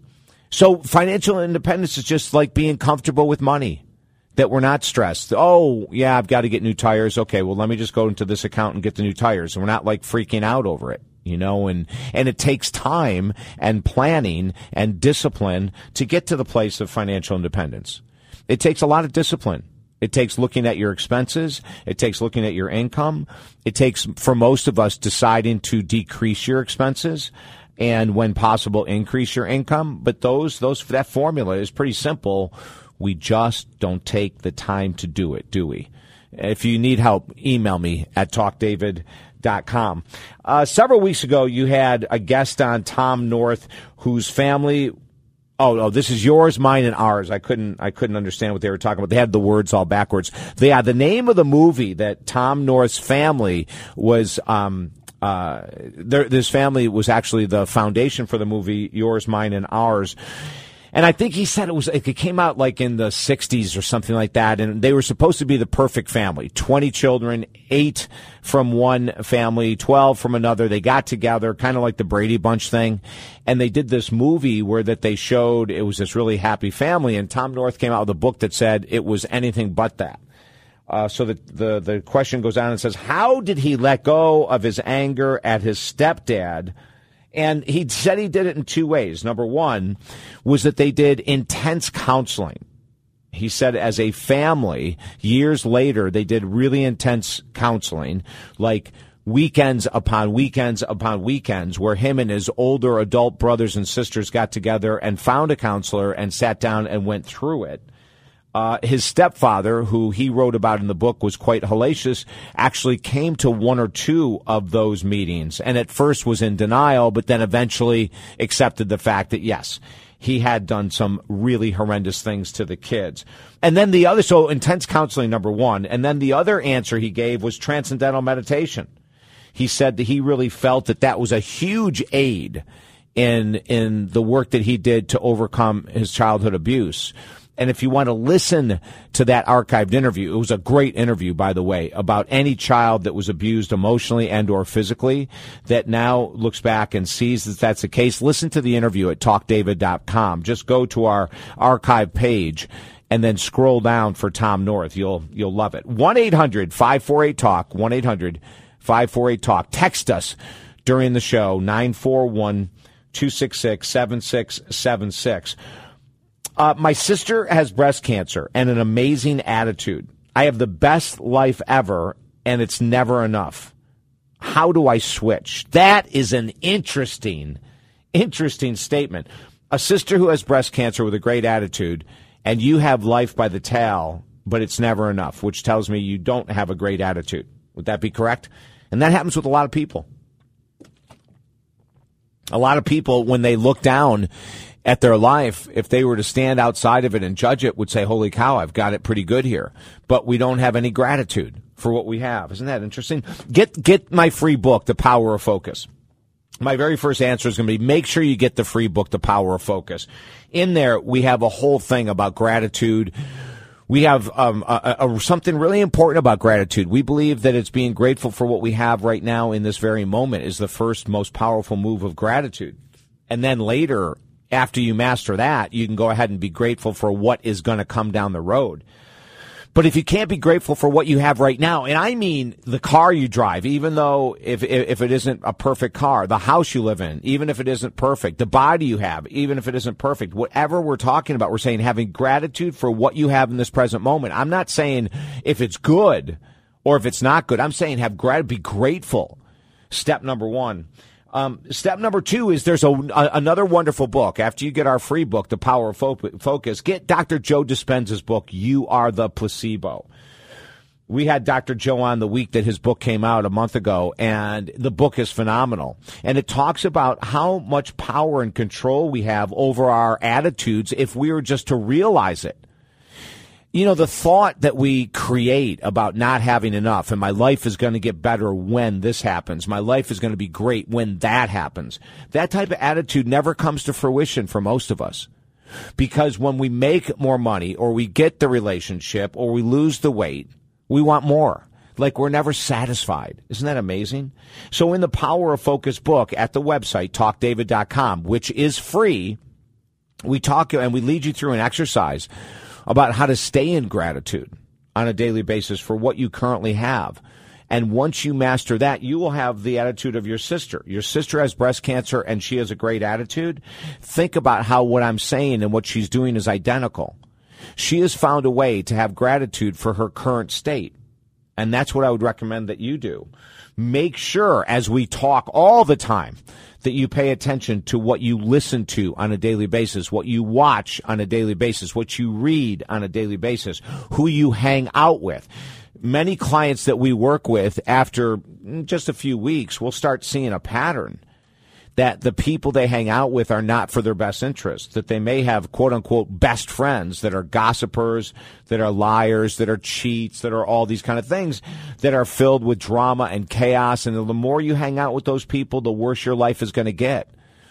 so 0.51 0.79
financial 0.79 1.41
independence 1.41 1.97
is 1.97 2.03
just 2.03 2.35
like 2.35 2.55
being 2.55 2.77
comfortable 2.77 3.29
with 3.29 3.41
money. 3.41 3.87
That 4.35 4.51
we're 4.51 4.61
not 4.61 4.83
stressed. 4.83 5.33
Oh, 5.37 5.87
yeah, 5.93 6.17
I've 6.17 6.27
got 6.27 6.41
to 6.41 6.49
get 6.49 6.63
new 6.65 6.75
tires. 6.75 7.19
Okay, 7.19 7.43
well, 7.43 7.57
let 7.57 7.69
me 7.69 7.77
just 7.77 7.93
go 7.93 8.09
into 8.09 8.25
this 8.25 8.45
account 8.45 8.75
and 8.75 8.83
get 8.83 8.97
the 8.97 9.03
new 9.03 9.13
tires. 9.13 9.55
And 9.55 9.63
we're 9.63 9.71
not 9.71 9.85
like 9.85 10.03
freaking 10.03 10.43
out 10.43 10.67
over 10.67 10.93
it 10.93 11.03
you 11.25 11.37
know, 11.37 11.69
and, 11.69 11.87
and 12.13 12.29
it 12.29 12.39
takes 12.39 12.71
time 12.71 13.33
and 13.59 13.85
planning 13.85 14.55
and 14.73 15.01
discipline 15.01 15.73
to 15.95 16.05
get 16.05 16.27
to 16.27 16.37
the 16.37 16.45
place 16.45 16.81
of 16.81 16.91
financial 16.91 17.37
independence. 17.37 18.03
It 18.49 18.61
takes 18.61 18.83
a 18.83 18.87
lot 18.87 19.05
of 19.05 19.13
discipline. 19.13 19.65
It 20.01 20.13
takes 20.13 20.39
looking 20.39 20.67
at 20.67 20.79
your 20.79 20.93
expenses. 20.93 21.61
It 21.85 21.99
takes 21.99 22.21
looking 22.21 22.47
at 22.47 22.55
your 22.55 22.71
income. 22.71 23.27
It 23.65 23.75
takes, 23.75 24.07
for 24.17 24.35
most 24.35 24.67
of 24.67 24.79
us, 24.79 24.97
deciding 24.97 25.61
to 25.61 25.83
decrease 25.83 26.49
your 26.49 26.61
expenses 26.61 27.31
and 27.79 28.15
when 28.15 28.35
possible, 28.35 28.85
increase 28.85 29.35
your 29.35 29.47
income. 29.47 30.01
But 30.03 30.21
those, 30.21 30.59
those, 30.59 30.85
that 30.85 31.07
formula 31.07 31.57
is 31.57 31.71
pretty 31.71 31.93
simple. 31.93 32.53
We 32.99 33.15
just 33.15 33.79
don't 33.79 34.05
take 34.05 34.43
the 34.43 34.53
time 34.53 34.93
to 34.95 35.07
do 35.07 35.35
it, 35.35 35.51
do 35.51 35.67
we? 35.67 35.89
If 36.33 36.65
you 36.65 36.79
need 36.79 36.99
help, 36.99 37.33
email 37.39 37.79
me 37.79 38.07
at 38.15 38.33
talkdavid.com 38.33 39.05
com. 39.67 40.05
Uh, 40.45 40.65
several 40.65 41.01
weeks 41.01 41.25
ago, 41.25 41.45
you 41.45 41.67
had 41.67 42.07
a 42.11 42.19
guest 42.19 42.61
on 42.61 42.85
Tom 42.85 43.29
North, 43.29 43.69
whose 43.99 44.29
family. 44.29 44.91
Oh, 45.59 45.75
no, 45.75 45.91
this 45.91 46.09
is 46.09 46.25
yours, 46.25 46.59
mine, 46.59 46.87
and 46.87 46.95
ours. 46.95 47.31
I 47.31 47.39
couldn't, 47.39 47.83
I 47.83 47.91
couldn't 47.91 48.17
understand 48.17 48.55
what 48.55 48.63
they 48.63 48.71
were 48.71 48.79
talking 48.79 49.01
about. 49.01 49.11
They 49.11 49.17
had 49.17 49.31
the 49.31 49.39
words 49.39 49.75
all 49.75 49.85
backwards. 49.85 50.31
They 50.57 50.71
had 50.71 50.87
the 50.87 50.95
name 50.95 51.29
of 51.29 51.37
the 51.37 51.45
movie 51.45 51.93
that 51.95 52.27
Tom 52.27 52.65
North's 52.65 52.97
family 52.97 53.69
was, 53.95 54.41
um, 54.47 54.93
uh, 55.21 55.67
this 55.75 56.49
family 56.49 56.89
was 56.89 57.11
actually 57.11 57.45
the 57.45 57.67
foundation 57.67 58.25
for 58.25 58.39
the 58.39 58.47
movie 58.47 58.89
Yours, 58.91 59.29
Mine, 59.29 59.53
and 59.53 59.67
Ours. 59.71 60.17
And 60.93 61.07
I 61.07 61.13
think 61.13 61.35
he 61.35 61.45
said 61.45 61.69
it 61.69 61.75
was 61.75 61.89
it 61.89 62.03
came 62.17 62.39
out 62.39 62.59
like 62.59 62.81
in 62.81 62.97
the 62.97 63.09
60s 63.09 63.77
or 63.77 63.83
something 63.83 64.15
like 64.15 64.33
that 64.33 64.61
and 64.61 64.83
they 64.83 64.93
were 64.93 65.03
supposed 65.03 65.39
to 65.39 65.45
be 65.45 65.57
the 65.57 65.67
perfect 65.67 66.11
family. 66.11 66.49
20 66.49 66.91
children, 66.91 67.47
8 67.71 68.09
from 68.43 68.73
one 68.73 69.13
family, 69.23 69.77
12 69.77 70.19
from 70.19 70.35
another. 70.35 70.69
They 70.69 70.81
got 70.81 71.07
together 71.07 71.55
kind 71.55 71.77
of 71.77 71.83
like 71.83 71.97
the 71.97 72.05
Brady 72.05 72.39
Bunch 72.39 72.71
thing 72.71 73.01
and 73.47 73.61
they 73.61 73.69
did 73.69 73.89
this 73.89 74.11
movie 74.11 74.63
where 74.63 74.83
that 74.83 75.03
they 75.03 75.15
showed 75.15 75.71
it 75.71 75.83
was 75.83 75.99
this 75.99 76.17
really 76.17 76.39
happy 76.39 76.71
family 76.71 77.17
and 77.17 77.31
Tom 77.31 77.55
North 77.55 77.79
came 77.79 77.93
out 77.93 78.01
with 78.01 78.11
a 78.11 78.15
book 78.15 78.41
that 78.41 78.53
said 78.53 78.87
it 78.89 79.05
was 79.05 79.27
anything 79.31 79.73
but 79.73 79.99
that. 79.99 80.21
Uh, 80.89 81.07
so 81.07 81.25
the, 81.25 81.35
the 81.35 81.79
the 81.79 82.01
question 82.01 82.43
goes 82.43 82.59
on 82.59 82.73
and 82.73 82.81
says, 82.81 82.97
how 82.97 83.41
did 83.41 83.59
he 83.59 83.77
let 83.77 84.03
go 84.03 84.45
of 84.47 84.65
his 84.65 84.81
anger 84.85 85.41
at 85.45 85.63
his 85.63 85.79
stepdad? 85.79 86.75
And 87.33 87.65
he 87.65 87.89
said 87.89 88.19
he 88.19 88.29
did 88.29 88.47
it 88.47 88.57
in 88.57 88.65
two 88.65 88.87
ways. 88.87 89.25
Number 89.25 89.47
one 89.47 89.97
was 90.45 90.65
that 90.65 90.77
they 90.77 90.91
did 90.91 91.21
intense 91.21 91.91
counseling. 91.91 92.65
He 93.33 93.49
said 93.49 93.77
as 93.77 94.01
a 94.01 94.11
family, 94.11 94.99
years 95.21 95.65
later, 95.65 96.11
they 96.11 96.25
did 96.25 96.45
really 96.45 96.83
intense 96.83 97.43
counseling, 97.55 98.25
like 98.59 98.91
weekends 99.25 99.87
upon 99.93 100.33
weekends 100.33 100.83
upon 100.89 101.23
weekends, 101.23 101.79
where 101.79 101.95
him 101.95 102.19
and 102.19 102.31
his 102.31 102.51
older 102.57 102.99
adult 102.99 103.39
brothers 103.39 103.77
and 103.77 103.87
sisters 103.87 104.31
got 104.31 104.51
together 104.51 104.99
and 104.99 105.21
found 105.21 105.53
a 105.53 105.57
counselor 105.57 106.11
and 106.11 106.35
sat 106.35 106.59
down 106.59 106.89
and 106.89 107.07
went 107.07 107.25
through 107.25 107.65
it. 107.65 107.83
Uh, 108.53 108.79
his 108.83 109.05
stepfather, 109.05 109.85
who 109.85 110.11
he 110.11 110.29
wrote 110.29 110.57
about 110.57 110.81
in 110.81 110.89
the 110.89 110.95
book, 110.95 111.23
was 111.23 111.37
quite 111.37 111.63
hellacious, 111.63 112.25
actually 112.57 112.99
came 112.99 113.37
to 113.37 113.51
one 113.51 113.79
or 113.79 113.87
two 113.87 114.41
of 114.47 114.73
those 114.73 115.05
meetings 115.05 115.61
and 115.61 115.79
at 115.79 115.91
first 115.91 116.27
was 116.27 116.43
in 116.43 116.57
denial, 116.57 117.13
but 117.13 117.29
then 117.29 117.41
eventually 117.41 118.11
accepted 118.41 118.89
the 118.89 118.99
fact 118.99 119.31
that 119.31 119.41
yes, 119.41 119.79
he 120.19 120.41
had 120.41 120.67
done 120.67 120.91
some 120.91 121.23
really 121.29 121.71
horrendous 121.71 122.23
things 122.23 122.53
to 122.53 122.65
the 122.65 122.77
kids. 122.77 123.25
And 123.63 123.77
then 123.77 123.91
the 123.91 124.07
other, 124.07 124.23
so 124.23 124.49
intense 124.49 124.85
counseling, 124.85 125.31
number 125.31 125.51
one. 125.51 125.87
And 125.87 126.05
then 126.05 126.19
the 126.19 126.35
other 126.35 126.61
answer 126.61 126.99
he 126.99 127.11
gave 127.11 127.43
was 127.43 127.57
transcendental 127.57 128.21
meditation. 128.21 128.89
He 129.53 129.67
said 129.67 129.97
that 129.97 130.05
he 130.05 130.21
really 130.21 130.51
felt 130.51 130.87
that 130.87 131.01
that 131.01 131.19
was 131.19 131.33
a 131.33 131.41
huge 131.41 132.05
aid 132.13 132.65
in, 133.15 133.57
in 133.57 134.09
the 134.09 134.23
work 134.23 134.51
that 134.51 134.63
he 134.63 134.77
did 134.77 135.09
to 135.09 135.19
overcome 135.21 135.87
his 135.87 136.13
childhood 136.13 136.55
abuse. 136.55 137.15
And 137.61 137.69
if 137.69 137.83
you 137.83 137.91
want 137.91 138.07
to 138.07 138.15
listen 138.15 138.81
to 139.13 139.25
that 139.27 139.45
archived 139.45 139.93
interview, 139.93 140.33
it 140.35 140.39
was 140.39 140.51
a 140.51 140.57
great 140.57 140.97
interview, 140.97 141.35
by 141.35 141.53
the 141.53 141.63
way, 141.63 141.91
about 141.91 142.27
any 142.31 142.57
child 142.57 143.05
that 143.05 143.15
was 143.15 143.29
abused 143.29 143.71
emotionally 143.71 144.31
and 144.31 144.49
or 144.49 144.65
physically 144.65 145.29
that 145.67 145.87
now 145.87 146.33
looks 146.35 146.63
back 146.63 146.95
and 146.95 147.07
sees 147.07 147.45
that 147.45 147.59
that's 147.59 147.83
the 147.83 147.89
case. 147.89 148.23
Listen 148.23 148.49
to 148.49 148.63
the 148.63 148.77
interview 148.77 149.11
at 149.11 149.21
talkdavid.com. 149.21 150.43
Just 150.43 150.65
go 150.65 150.87
to 150.87 151.05
our 151.05 151.29
archive 151.59 152.15
page 152.15 152.67
and 153.11 153.23
then 153.23 153.37
scroll 153.37 153.81
down 153.81 154.15
for 154.15 154.31
Tom 154.31 154.65
North. 154.65 154.97
You'll, 154.97 155.25
you'll 155.31 155.55
love 155.55 155.75
it. 155.75 155.87
1-800-548-TALK, 155.87 157.71
1-800-548-TALK. 157.75 159.67
Text 159.71 160.11
us 160.11 160.35
during 160.87 161.13
the 161.13 161.21
show, 161.21 161.59
941 161.59 162.71
266 163.13 163.87
7676. 163.87 165.57
Uh, 166.57 166.75
my 166.77 166.93
sister 166.93 167.47
has 167.47 167.73
breast 167.73 168.03
cancer 168.03 168.51
and 168.55 168.69
an 168.69 168.79
amazing 168.79 169.41
attitude. 169.43 170.09
I 170.35 170.45
have 170.45 170.59
the 170.59 170.67
best 170.67 171.21
life 171.21 171.61
ever, 171.67 172.17
and 172.45 172.61
it's 172.61 172.81
never 172.81 173.25
enough. 173.25 173.75
How 174.39 174.73
do 174.73 174.89
I 174.89 174.99
switch? 174.99 175.67
That 175.71 176.09
is 176.15 176.33
an 176.33 176.51
interesting, 176.61 177.59
interesting 178.13 178.77
statement. 178.77 179.27
A 179.71 179.79
sister 179.79 180.19
who 180.19 180.29
has 180.29 180.43
breast 180.43 180.73
cancer 180.73 181.05
with 181.05 181.15
a 181.15 181.19
great 181.19 181.45
attitude, 181.45 182.05
and 182.45 182.61
you 182.61 182.79
have 182.79 183.05
life 183.05 183.37
by 183.37 183.49
the 183.49 183.61
tail, 183.61 184.25
but 184.47 184.63
it's 184.63 184.81
never 184.81 185.11
enough, 185.11 185.43
which 185.43 185.63
tells 185.63 185.91
me 185.91 185.99
you 185.99 186.19
don't 186.19 186.51
have 186.51 186.71
a 186.71 186.75
great 186.75 187.01
attitude. 187.01 187.47
Would 187.75 187.85
that 187.87 188.01
be 188.01 188.11
correct? 188.11 188.49
And 188.91 189.03
that 189.03 189.13
happens 189.13 189.37
with 189.37 189.45
a 189.45 189.51
lot 189.51 189.65
of 189.65 189.71
people. 189.71 190.07
A 192.51 192.59
lot 192.59 192.79
of 192.79 192.85
people, 192.85 193.25
when 193.25 193.43
they 193.43 193.55
look 193.57 193.81
down 193.81 194.29
at 194.85 195.01
their 195.01 195.17
life, 195.17 195.69
if 195.73 195.89
they 195.89 196.05
were 196.05 196.17
to 196.17 196.23
stand 196.23 196.59
outside 196.59 197.05
of 197.05 197.15
it 197.15 197.23
and 197.23 197.37
judge 197.37 197.65
it, 197.65 197.77
would 197.77 197.91
say, 197.91 198.05
Holy 198.05 198.31
cow, 198.31 198.57
I've 198.57 198.73
got 198.73 198.95
it 198.95 199.03
pretty 199.03 199.25
good 199.25 199.45
here. 199.45 199.73
But 200.09 200.27
we 200.27 200.39
don't 200.39 200.59
have 200.59 200.77
any 200.77 200.91
gratitude 200.91 201.61
for 201.77 201.93
what 201.93 202.07
we 202.07 202.21
have. 202.21 202.53
Isn't 202.53 202.67
that 202.67 202.83
interesting? 202.83 203.23
Get, 203.51 203.81
get 203.81 204.11
my 204.11 204.31
free 204.31 204.57
book, 204.57 204.87
The 204.87 204.95
Power 204.95 205.35
of 205.35 205.43
Focus. 205.43 205.87
My 206.61 206.77
very 206.77 206.97
first 206.97 207.23
answer 207.23 207.49
is 207.49 207.57
going 207.57 207.67
to 207.67 207.79
be 207.79 207.85
make 207.85 208.07
sure 208.07 208.23
you 208.23 208.37
get 208.37 208.57
the 208.57 208.65
free 208.65 208.89
book, 208.89 209.11
The 209.11 209.19
Power 209.19 209.55
of 209.55 209.63
Focus. 209.63 210.07
In 210.51 210.75
there, 210.75 211.01
we 211.01 211.23
have 211.23 211.43
a 211.43 211.49
whole 211.49 211.79
thing 211.79 212.09
about 212.09 212.35
gratitude. 212.35 213.13
We 213.89 214.03
have 214.03 214.31
um, 214.39 214.63
a, 214.69 214.97
a, 215.01 215.21
something 215.21 215.57
really 215.57 215.81
important 215.81 216.19
about 216.19 216.39
gratitude. 216.39 216.89
We 216.89 217.03
believe 217.03 217.43
that 217.43 217.55
it's 217.55 217.71
being 217.71 217.95
grateful 217.95 218.31
for 218.31 218.47
what 218.47 218.61
we 218.61 218.73
have 218.73 219.05
right 219.05 219.23
now 219.23 219.53
in 219.53 219.63
this 219.63 219.79
very 219.79 220.05
moment 220.05 220.45
is 220.45 220.59
the 220.59 220.69
first 220.69 221.09
most 221.09 221.33
powerful 221.33 221.77
move 221.77 222.03
of 222.03 222.15
gratitude. 222.15 222.77
And 223.31 223.43
then 223.43 223.59
later, 223.59 224.17
after 224.51 224.81
you 224.81 224.95
master 224.95 225.37
that, 225.37 225.73
you 225.73 225.87
can 225.87 225.97
go 225.97 226.11
ahead 226.11 226.31
and 226.31 226.41
be 226.41 226.51
grateful 226.51 226.93
for 226.93 227.13
what 227.13 227.41
is 227.43 227.61
going 227.61 227.79
to 227.79 227.85
come 227.85 228.11
down 228.13 228.33
the 228.33 228.41
road. 228.41 228.85
But 229.73 229.87
if 229.87 229.95
you 229.95 230.03
can't 230.03 230.29
be 230.29 230.37
grateful 230.37 230.75
for 230.75 230.89
what 230.89 231.07
you 231.07 231.19
have 231.19 231.39
right 231.39 231.59
now, 231.59 231.85
and 231.85 231.97
I 231.97 232.17
mean 232.17 232.57
the 232.67 232.81
car 232.81 233.13
you 233.13 233.29
drive, 233.29 233.65
even 233.65 233.95
though 233.95 234.37
if, 234.41 234.65
if 234.65 235.01
it 235.01 235.13
isn't 235.13 235.43
a 235.45 235.53
perfect 235.53 235.95
car, 235.95 236.27
the 236.27 236.39
house 236.39 236.75
you 236.75 236.83
live 236.83 237.01
in, 237.01 237.21
even 237.23 237.49
if 237.49 237.61
it 237.61 237.69
isn't 237.69 237.95
perfect, 237.95 238.39
the 238.39 238.47
body 238.47 238.87
you 238.87 238.99
have, 238.99 239.29
even 239.29 239.59
if 239.59 239.69
it 239.69 239.77
isn't 239.77 239.97
perfect, 239.97 240.35
whatever 240.35 240.81
we're 240.81 240.97
talking 240.97 241.37
about, 241.37 241.53
we're 241.53 241.59
saying 241.59 241.79
having 241.79 242.11
gratitude 242.11 242.75
for 242.75 242.91
what 242.91 243.15
you 243.15 243.29
have 243.29 243.53
in 243.53 243.59
this 243.59 243.71
present 243.71 244.03
moment. 244.03 244.35
I'm 244.35 244.51
not 244.51 244.71
saying 244.71 245.11
if 245.45 245.61
it's 245.61 245.77
good 245.77 246.39
or 246.83 246.97
if 246.97 247.07
it's 247.07 247.23
not 247.23 247.47
good. 247.47 247.61
I'm 247.61 247.73
saying 247.73 247.99
have 247.99 248.17
gratitude, 248.17 248.49
be 248.49 248.59
grateful. 248.59 249.39
Step 249.91 250.25
number 250.25 250.49
one. 250.49 250.89
Um, 251.33 251.61
step 251.71 251.99
number 251.99 252.21
two 252.21 252.51
is 252.51 252.65
there's 252.65 252.85
a, 252.85 252.91
a, 252.91 253.31
another 253.35 253.65
wonderful 253.65 254.07
book. 254.07 254.41
After 254.41 254.65
you 254.65 254.71
get 254.71 254.87
our 254.87 254.99
free 254.99 255.25
book, 255.25 255.49
The 255.49 255.59
Power 255.59 255.91
of 255.91 255.97
Focus, 255.97 256.81
get 256.81 257.07
Dr. 257.07 257.39
Joe 257.39 257.65
Dispenza's 257.65 258.23
book, 258.23 258.49
You 258.51 258.89
Are 258.89 259.13
the 259.13 259.29
Placebo. 259.29 260.07
We 261.07 261.27
had 261.27 261.43
Dr. 261.43 261.75
Joe 261.75 262.03
on 262.03 262.21
the 262.21 262.29
week 262.29 262.53
that 262.53 262.65
his 262.65 262.79
book 262.79 263.01
came 263.01 263.25
out 263.25 263.45
a 263.45 263.51
month 263.51 263.75
ago, 263.75 264.15
and 264.17 264.71
the 264.77 264.93
book 264.93 265.19
is 265.19 265.33
phenomenal. 265.33 265.99
And 266.23 266.39
it 266.39 266.47
talks 266.47 266.85
about 266.85 267.25
how 267.25 267.59
much 267.59 267.97
power 267.97 268.43
and 268.43 268.55
control 268.55 269.11
we 269.11 269.23
have 269.23 269.53
over 269.57 269.91
our 269.91 270.19
attitudes 270.23 270.95
if 270.97 271.17
we 271.17 271.33
were 271.33 271.43
just 271.43 271.69
to 271.69 271.77
realize 271.77 272.45
it 272.45 272.57
you 273.73 273.85
know, 273.85 273.95
the 273.95 274.07
thought 274.07 274.63
that 274.63 274.77
we 274.77 275.07
create 275.07 275.79
about 275.83 276.17
not 276.17 276.41
having 276.41 276.75
enough 276.75 277.13
and 277.13 277.21
my 277.21 277.31
life 277.31 277.67
is 277.67 277.77
going 277.77 277.93
to 277.93 278.01
get 278.01 278.21
better 278.21 278.53
when 278.53 279.01
this 279.01 279.23
happens. 279.23 279.69
My 279.69 279.79
life 279.79 280.11
is 280.11 280.19
going 280.19 280.33
to 280.33 280.37
be 280.37 280.49
great 280.49 280.89
when 280.89 281.19
that 281.19 281.51
happens. 281.51 282.01
That 282.33 282.51
type 282.51 282.71
of 282.71 282.79
attitude 282.81 283.29
never 283.29 283.55
comes 283.55 283.85
to 283.85 283.93
fruition 283.93 284.49
for 284.49 284.61
most 284.61 284.91
of 284.91 285.01
us. 285.01 285.29
Because 285.97 286.37
when 286.37 286.59
we 286.59 286.69
make 286.69 287.17
more 287.21 287.39
money 287.39 287.77
or 287.77 287.93
we 287.93 288.09
get 288.09 288.41
the 288.41 288.49
relationship 288.49 289.37
or 289.37 289.53
we 289.53 289.63
lose 289.63 290.01
the 290.01 290.11
weight, 290.11 290.51
we 290.89 291.01
want 291.01 291.25
more. 291.25 291.69
Like 291.97 292.19
we're 292.19 292.29
never 292.29 292.53
satisfied. 292.53 293.41
Isn't 293.51 293.67
that 293.67 293.77
amazing? 293.77 294.33
So 294.73 294.95
in 294.95 295.01
the 295.01 295.09
Power 295.09 295.53
of 295.53 295.61
Focus 295.61 296.01
book 296.01 296.33
at 296.37 296.55
the 296.55 296.63
website, 296.63 297.11
talkdavid.com, 297.11 298.25
which 298.25 298.51
is 298.51 298.79
free, 298.79 299.39
we 300.25 300.41
talk 300.41 300.73
and 300.73 300.93
we 300.93 301.01
lead 301.01 301.25
you 301.25 301.33
through 301.33 301.53
an 301.53 301.61
exercise 301.61 302.29
about 302.91 303.15
how 303.15 303.25
to 303.25 303.37
stay 303.37 303.71
in 303.71 303.87
gratitude 303.87 304.51
on 304.97 305.07
a 305.07 305.13
daily 305.13 305.43
basis 305.43 305.79
for 305.79 305.95
what 305.95 306.19
you 306.19 306.29
currently 306.29 306.73
have. 306.73 307.23
And 307.71 307.93
once 307.93 308.25
you 308.25 308.35
master 308.35 308.77
that, 308.79 309.01
you 309.01 309.17
will 309.17 309.31
have 309.31 309.63
the 309.63 309.79
attitude 309.79 310.17
of 310.17 310.27
your 310.27 310.39
sister. 310.39 310.83
Your 310.87 311.01
sister 311.01 311.39
has 311.39 311.55
breast 311.55 311.85
cancer 311.85 312.21
and 312.21 312.43
she 312.43 312.57
has 312.57 312.73
a 312.73 312.75
great 312.75 313.05
attitude. 313.05 313.63
Think 314.03 314.35
about 314.35 314.65
how 314.65 314.83
what 314.83 315.05
I'm 315.05 315.21
saying 315.21 315.63
and 315.63 315.73
what 315.73 315.87
she's 315.87 316.09
doing 316.09 316.35
is 316.35 316.49
identical. 316.49 317.17
She 317.77 318.01
has 318.01 318.13
found 318.13 318.45
a 318.45 318.51
way 318.51 318.83
to 318.83 318.97
have 318.97 319.15
gratitude 319.15 319.77
for 319.77 319.95
her 319.95 320.11
current 320.11 320.51
state. 320.51 320.97
And 321.57 321.73
that's 321.73 321.95
what 321.95 322.05
I 322.05 322.11
would 322.11 322.23
recommend 322.23 322.69
that 322.69 322.81
you 322.81 322.99
do. 322.99 323.29
Make 323.77 324.17
sure 324.17 324.65
as 324.67 324.91
we 324.91 325.07
talk 325.07 325.49
all 325.55 325.85
the 325.85 325.95
time 325.95 326.39
that 326.83 326.93
you 326.93 327.09
pay 327.09 327.31
attention 327.31 327.83
to 327.83 327.99
what 327.99 328.21
you 328.21 328.39
listen 328.39 328.87
to 328.87 329.15
on 329.17 329.33
a 329.33 329.37
daily 329.37 329.67
basis, 329.67 330.11
what 330.11 330.27
you 330.27 330.43
watch 330.43 331.01
on 331.05 331.21
a 331.21 331.27
daily 331.27 331.55
basis, 331.55 331.95
what 331.95 332.19
you 332.19 332.31
read 332.31 332.83
on 332.89 333.03
a 333.03 333.09
daily 333.09 333.37
basis, 333.37 333.83
who 334.13 334.27
you 334.27 334.53
hang 334.53 334.89
out 334.95 335.21
with. 335.21 335.47
Many 336.01 336.37
clients 336.37 336.87
that 336.87 336.99
we 336.99 337.13
work 337.13 337.49
with 337.49 337.79
after 337.87 338.39
just 338.85 339.09
a 339.09 339.13
few 339.13 339.37
weeks 339.37 339.81
we'll 339.81 339.93
start 339.93 340.25
seeing 340.25 340.53
a 340.53 340.61
pattern 340.61 341.19
that 341.97 342.21
the 342.21 342.33
people 342.33 342.73
they 342.73 342.87
hang 342.87 343.09
out 343.09 343.33
with 343.33 343.51
are 343.51 343.63
not 343.63 343.91
for 343.91 344.01
their 344.03 344.15
best 344.15 344.43
interest, 344.43 344.95
that 344.95 345.09
they 345.09 345.19
may 345.19 345.43
have 345.43 345.73
quote 345.73 345.93
unquote 345.93 346.29
best 346.31 346.71
friends 346.71 347.21
that 347.21 347.35
are 347.35 347.43
gossipers, 347.43 348.33
that 348.69 348.81
are 348.81 348.91
liars, 348.91 349.57
that 349.59 349.69
are 349.69 349.77
cheats, 349.77 350.41
that 350.41 350.53
are 350.53 350.65
all 350.65 350.87
these 350.87 351.03
kind 351.03 351.19
of 351.19 351.27
things 351.27 351.61
that 351.99 352.15
are 352.15 352.25
filled 352.25 352.65
with 352.65 352.79
drama 352.79 353.25
and 353.25 353.51
chaos. 353.51 354.07
And 354.07 354.17
the 354.17 354.35
more 354.35 354.61
you 354.61 354.75
hang 354.75 354.99
out 354.99 355.15
with 355.15 355.25
those 355.25 355.45
people, 355.45 355.81
the 355.81 355.93
worse 355.93 356.25
your 356.25 356.35
life 356.35 356.63
is 356.63 356.73
going 356.73 356.87
to 356.87 356.93
get. 356.93 357.29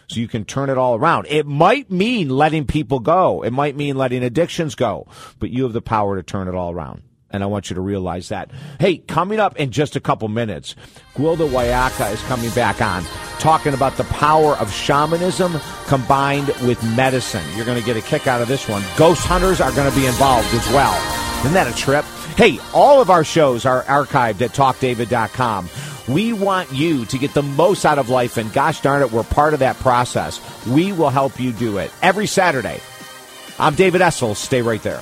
So 0.09 0.19
you 0.19 0.27
can 0.27 0.43
turn 0.43 0.71
it 0.71 0.77
all 0.77 0.95
around. 0.95 1.27
It 1.29 1.45
might 1.45 1.91
mean 1.91 2.29
letting 2.29 2.65
people 2.65 2.99
go. 2.99 3.43
It 3.43 3.51
might 3.51 3.75
mean 3.75 3.95
letting 3.95 4.23
addictions 4.23 4.73
go, 4.73 5.07
but 5.37 5.51
you 5.51 5.63
have 5.63 5.73
the 5.73 5.81
power 5.81 6.15
to 6.15 6.23
turn 6.23 6.47
it 6.47 6.55
all 6.55 6.71
around. 6.71 7.03
And 7.31 7.43
I 7.43 7.45
want 7.45 7.69
you 7.69 7.75
to 7.75 7.81
realize 7.81 8.29
that. 8.29 8.49
Hey, 8.79 8.97
coming 8.97 9.39
up 9.39 9.55
in 9.57 9.71
just 9.71 9.95
a 9.95 9.99
couple 9.99 10.27
minutes, 10.29 10.75
Gwilda 11.15 11.47
Wiyaka 11.47 12.11
is 12.11 12.21
coming 12.23 12.49
back 12.51 12.81
on, 12.81 13.03
talking 13.39 13.73
about 13.73 13.97
the 13.97 14.03
power 14.05 14.55
of 14.57 14.73
shamanism 14.73 15.59
combined 15.85 16.47
with 16.63 16.83
medicine. 16.95 17.45
You're 17.55 17.65
going 17.65 17.79
to 17.79 17.85
get 17.85 17.97
a 17.97 18.01
kick 18.01 18.25
out 18.25 18.41
of 18.41 18.47
this 18.47 18.67
one. 18.67 18.83
Ghost 18.97 19.25
hunters 19.25 19.61
are 19.61 19.71
going 19.73 19.89
to 19.89 19.95
be 19.95 20.07
involved 20.07 20.51
as 20.53 20.67
well. 20.69 20.95
Isn't 21.41 21.53
that 21.53 21.67
a 21.67 21.75
trip? 21.77 22.03
Hey, 22.35 22.59
all 22.73 23.01
of 23.01 23.09
our 23.09 23.23
shows 23.23 23.65
are 23.65 23.83
archived 23.83 24.41
at 24.41 24.51
talkdavid.com. 24.51 25.69
We 26.07 26.33
want 26.33 26.71
you 26.71 27.05
to 27.05 27.17
get 27.19 27.33
the 27.35 27.43
most 27.43 27.85
out 27.85 27.99
of 27.99 28.09
life, 28.09 28.37
and 28.37 28.51
gosh 28.51 28.81
darn 28.81 29.03
it, 29.03 29.11
we're 29.11 29.23
part 29.23 29.53
of 29.53 29.59
that 29.59 29.75
process. 29.75 30.41
We 30.65 30.91
will 30.91 31.11
help 31.11 31.39
you 31.39 31.51
do 31.51 31.77
it 31.77 31.91
every 32.01 32.25
Saturday. 32.25 32.79
I'm 33.59 33.75
David 33.75 34.01
Essel. 34.01 34.35
Stay 34.35 34.61
right 34.61 34.81
there. 34.81 35.01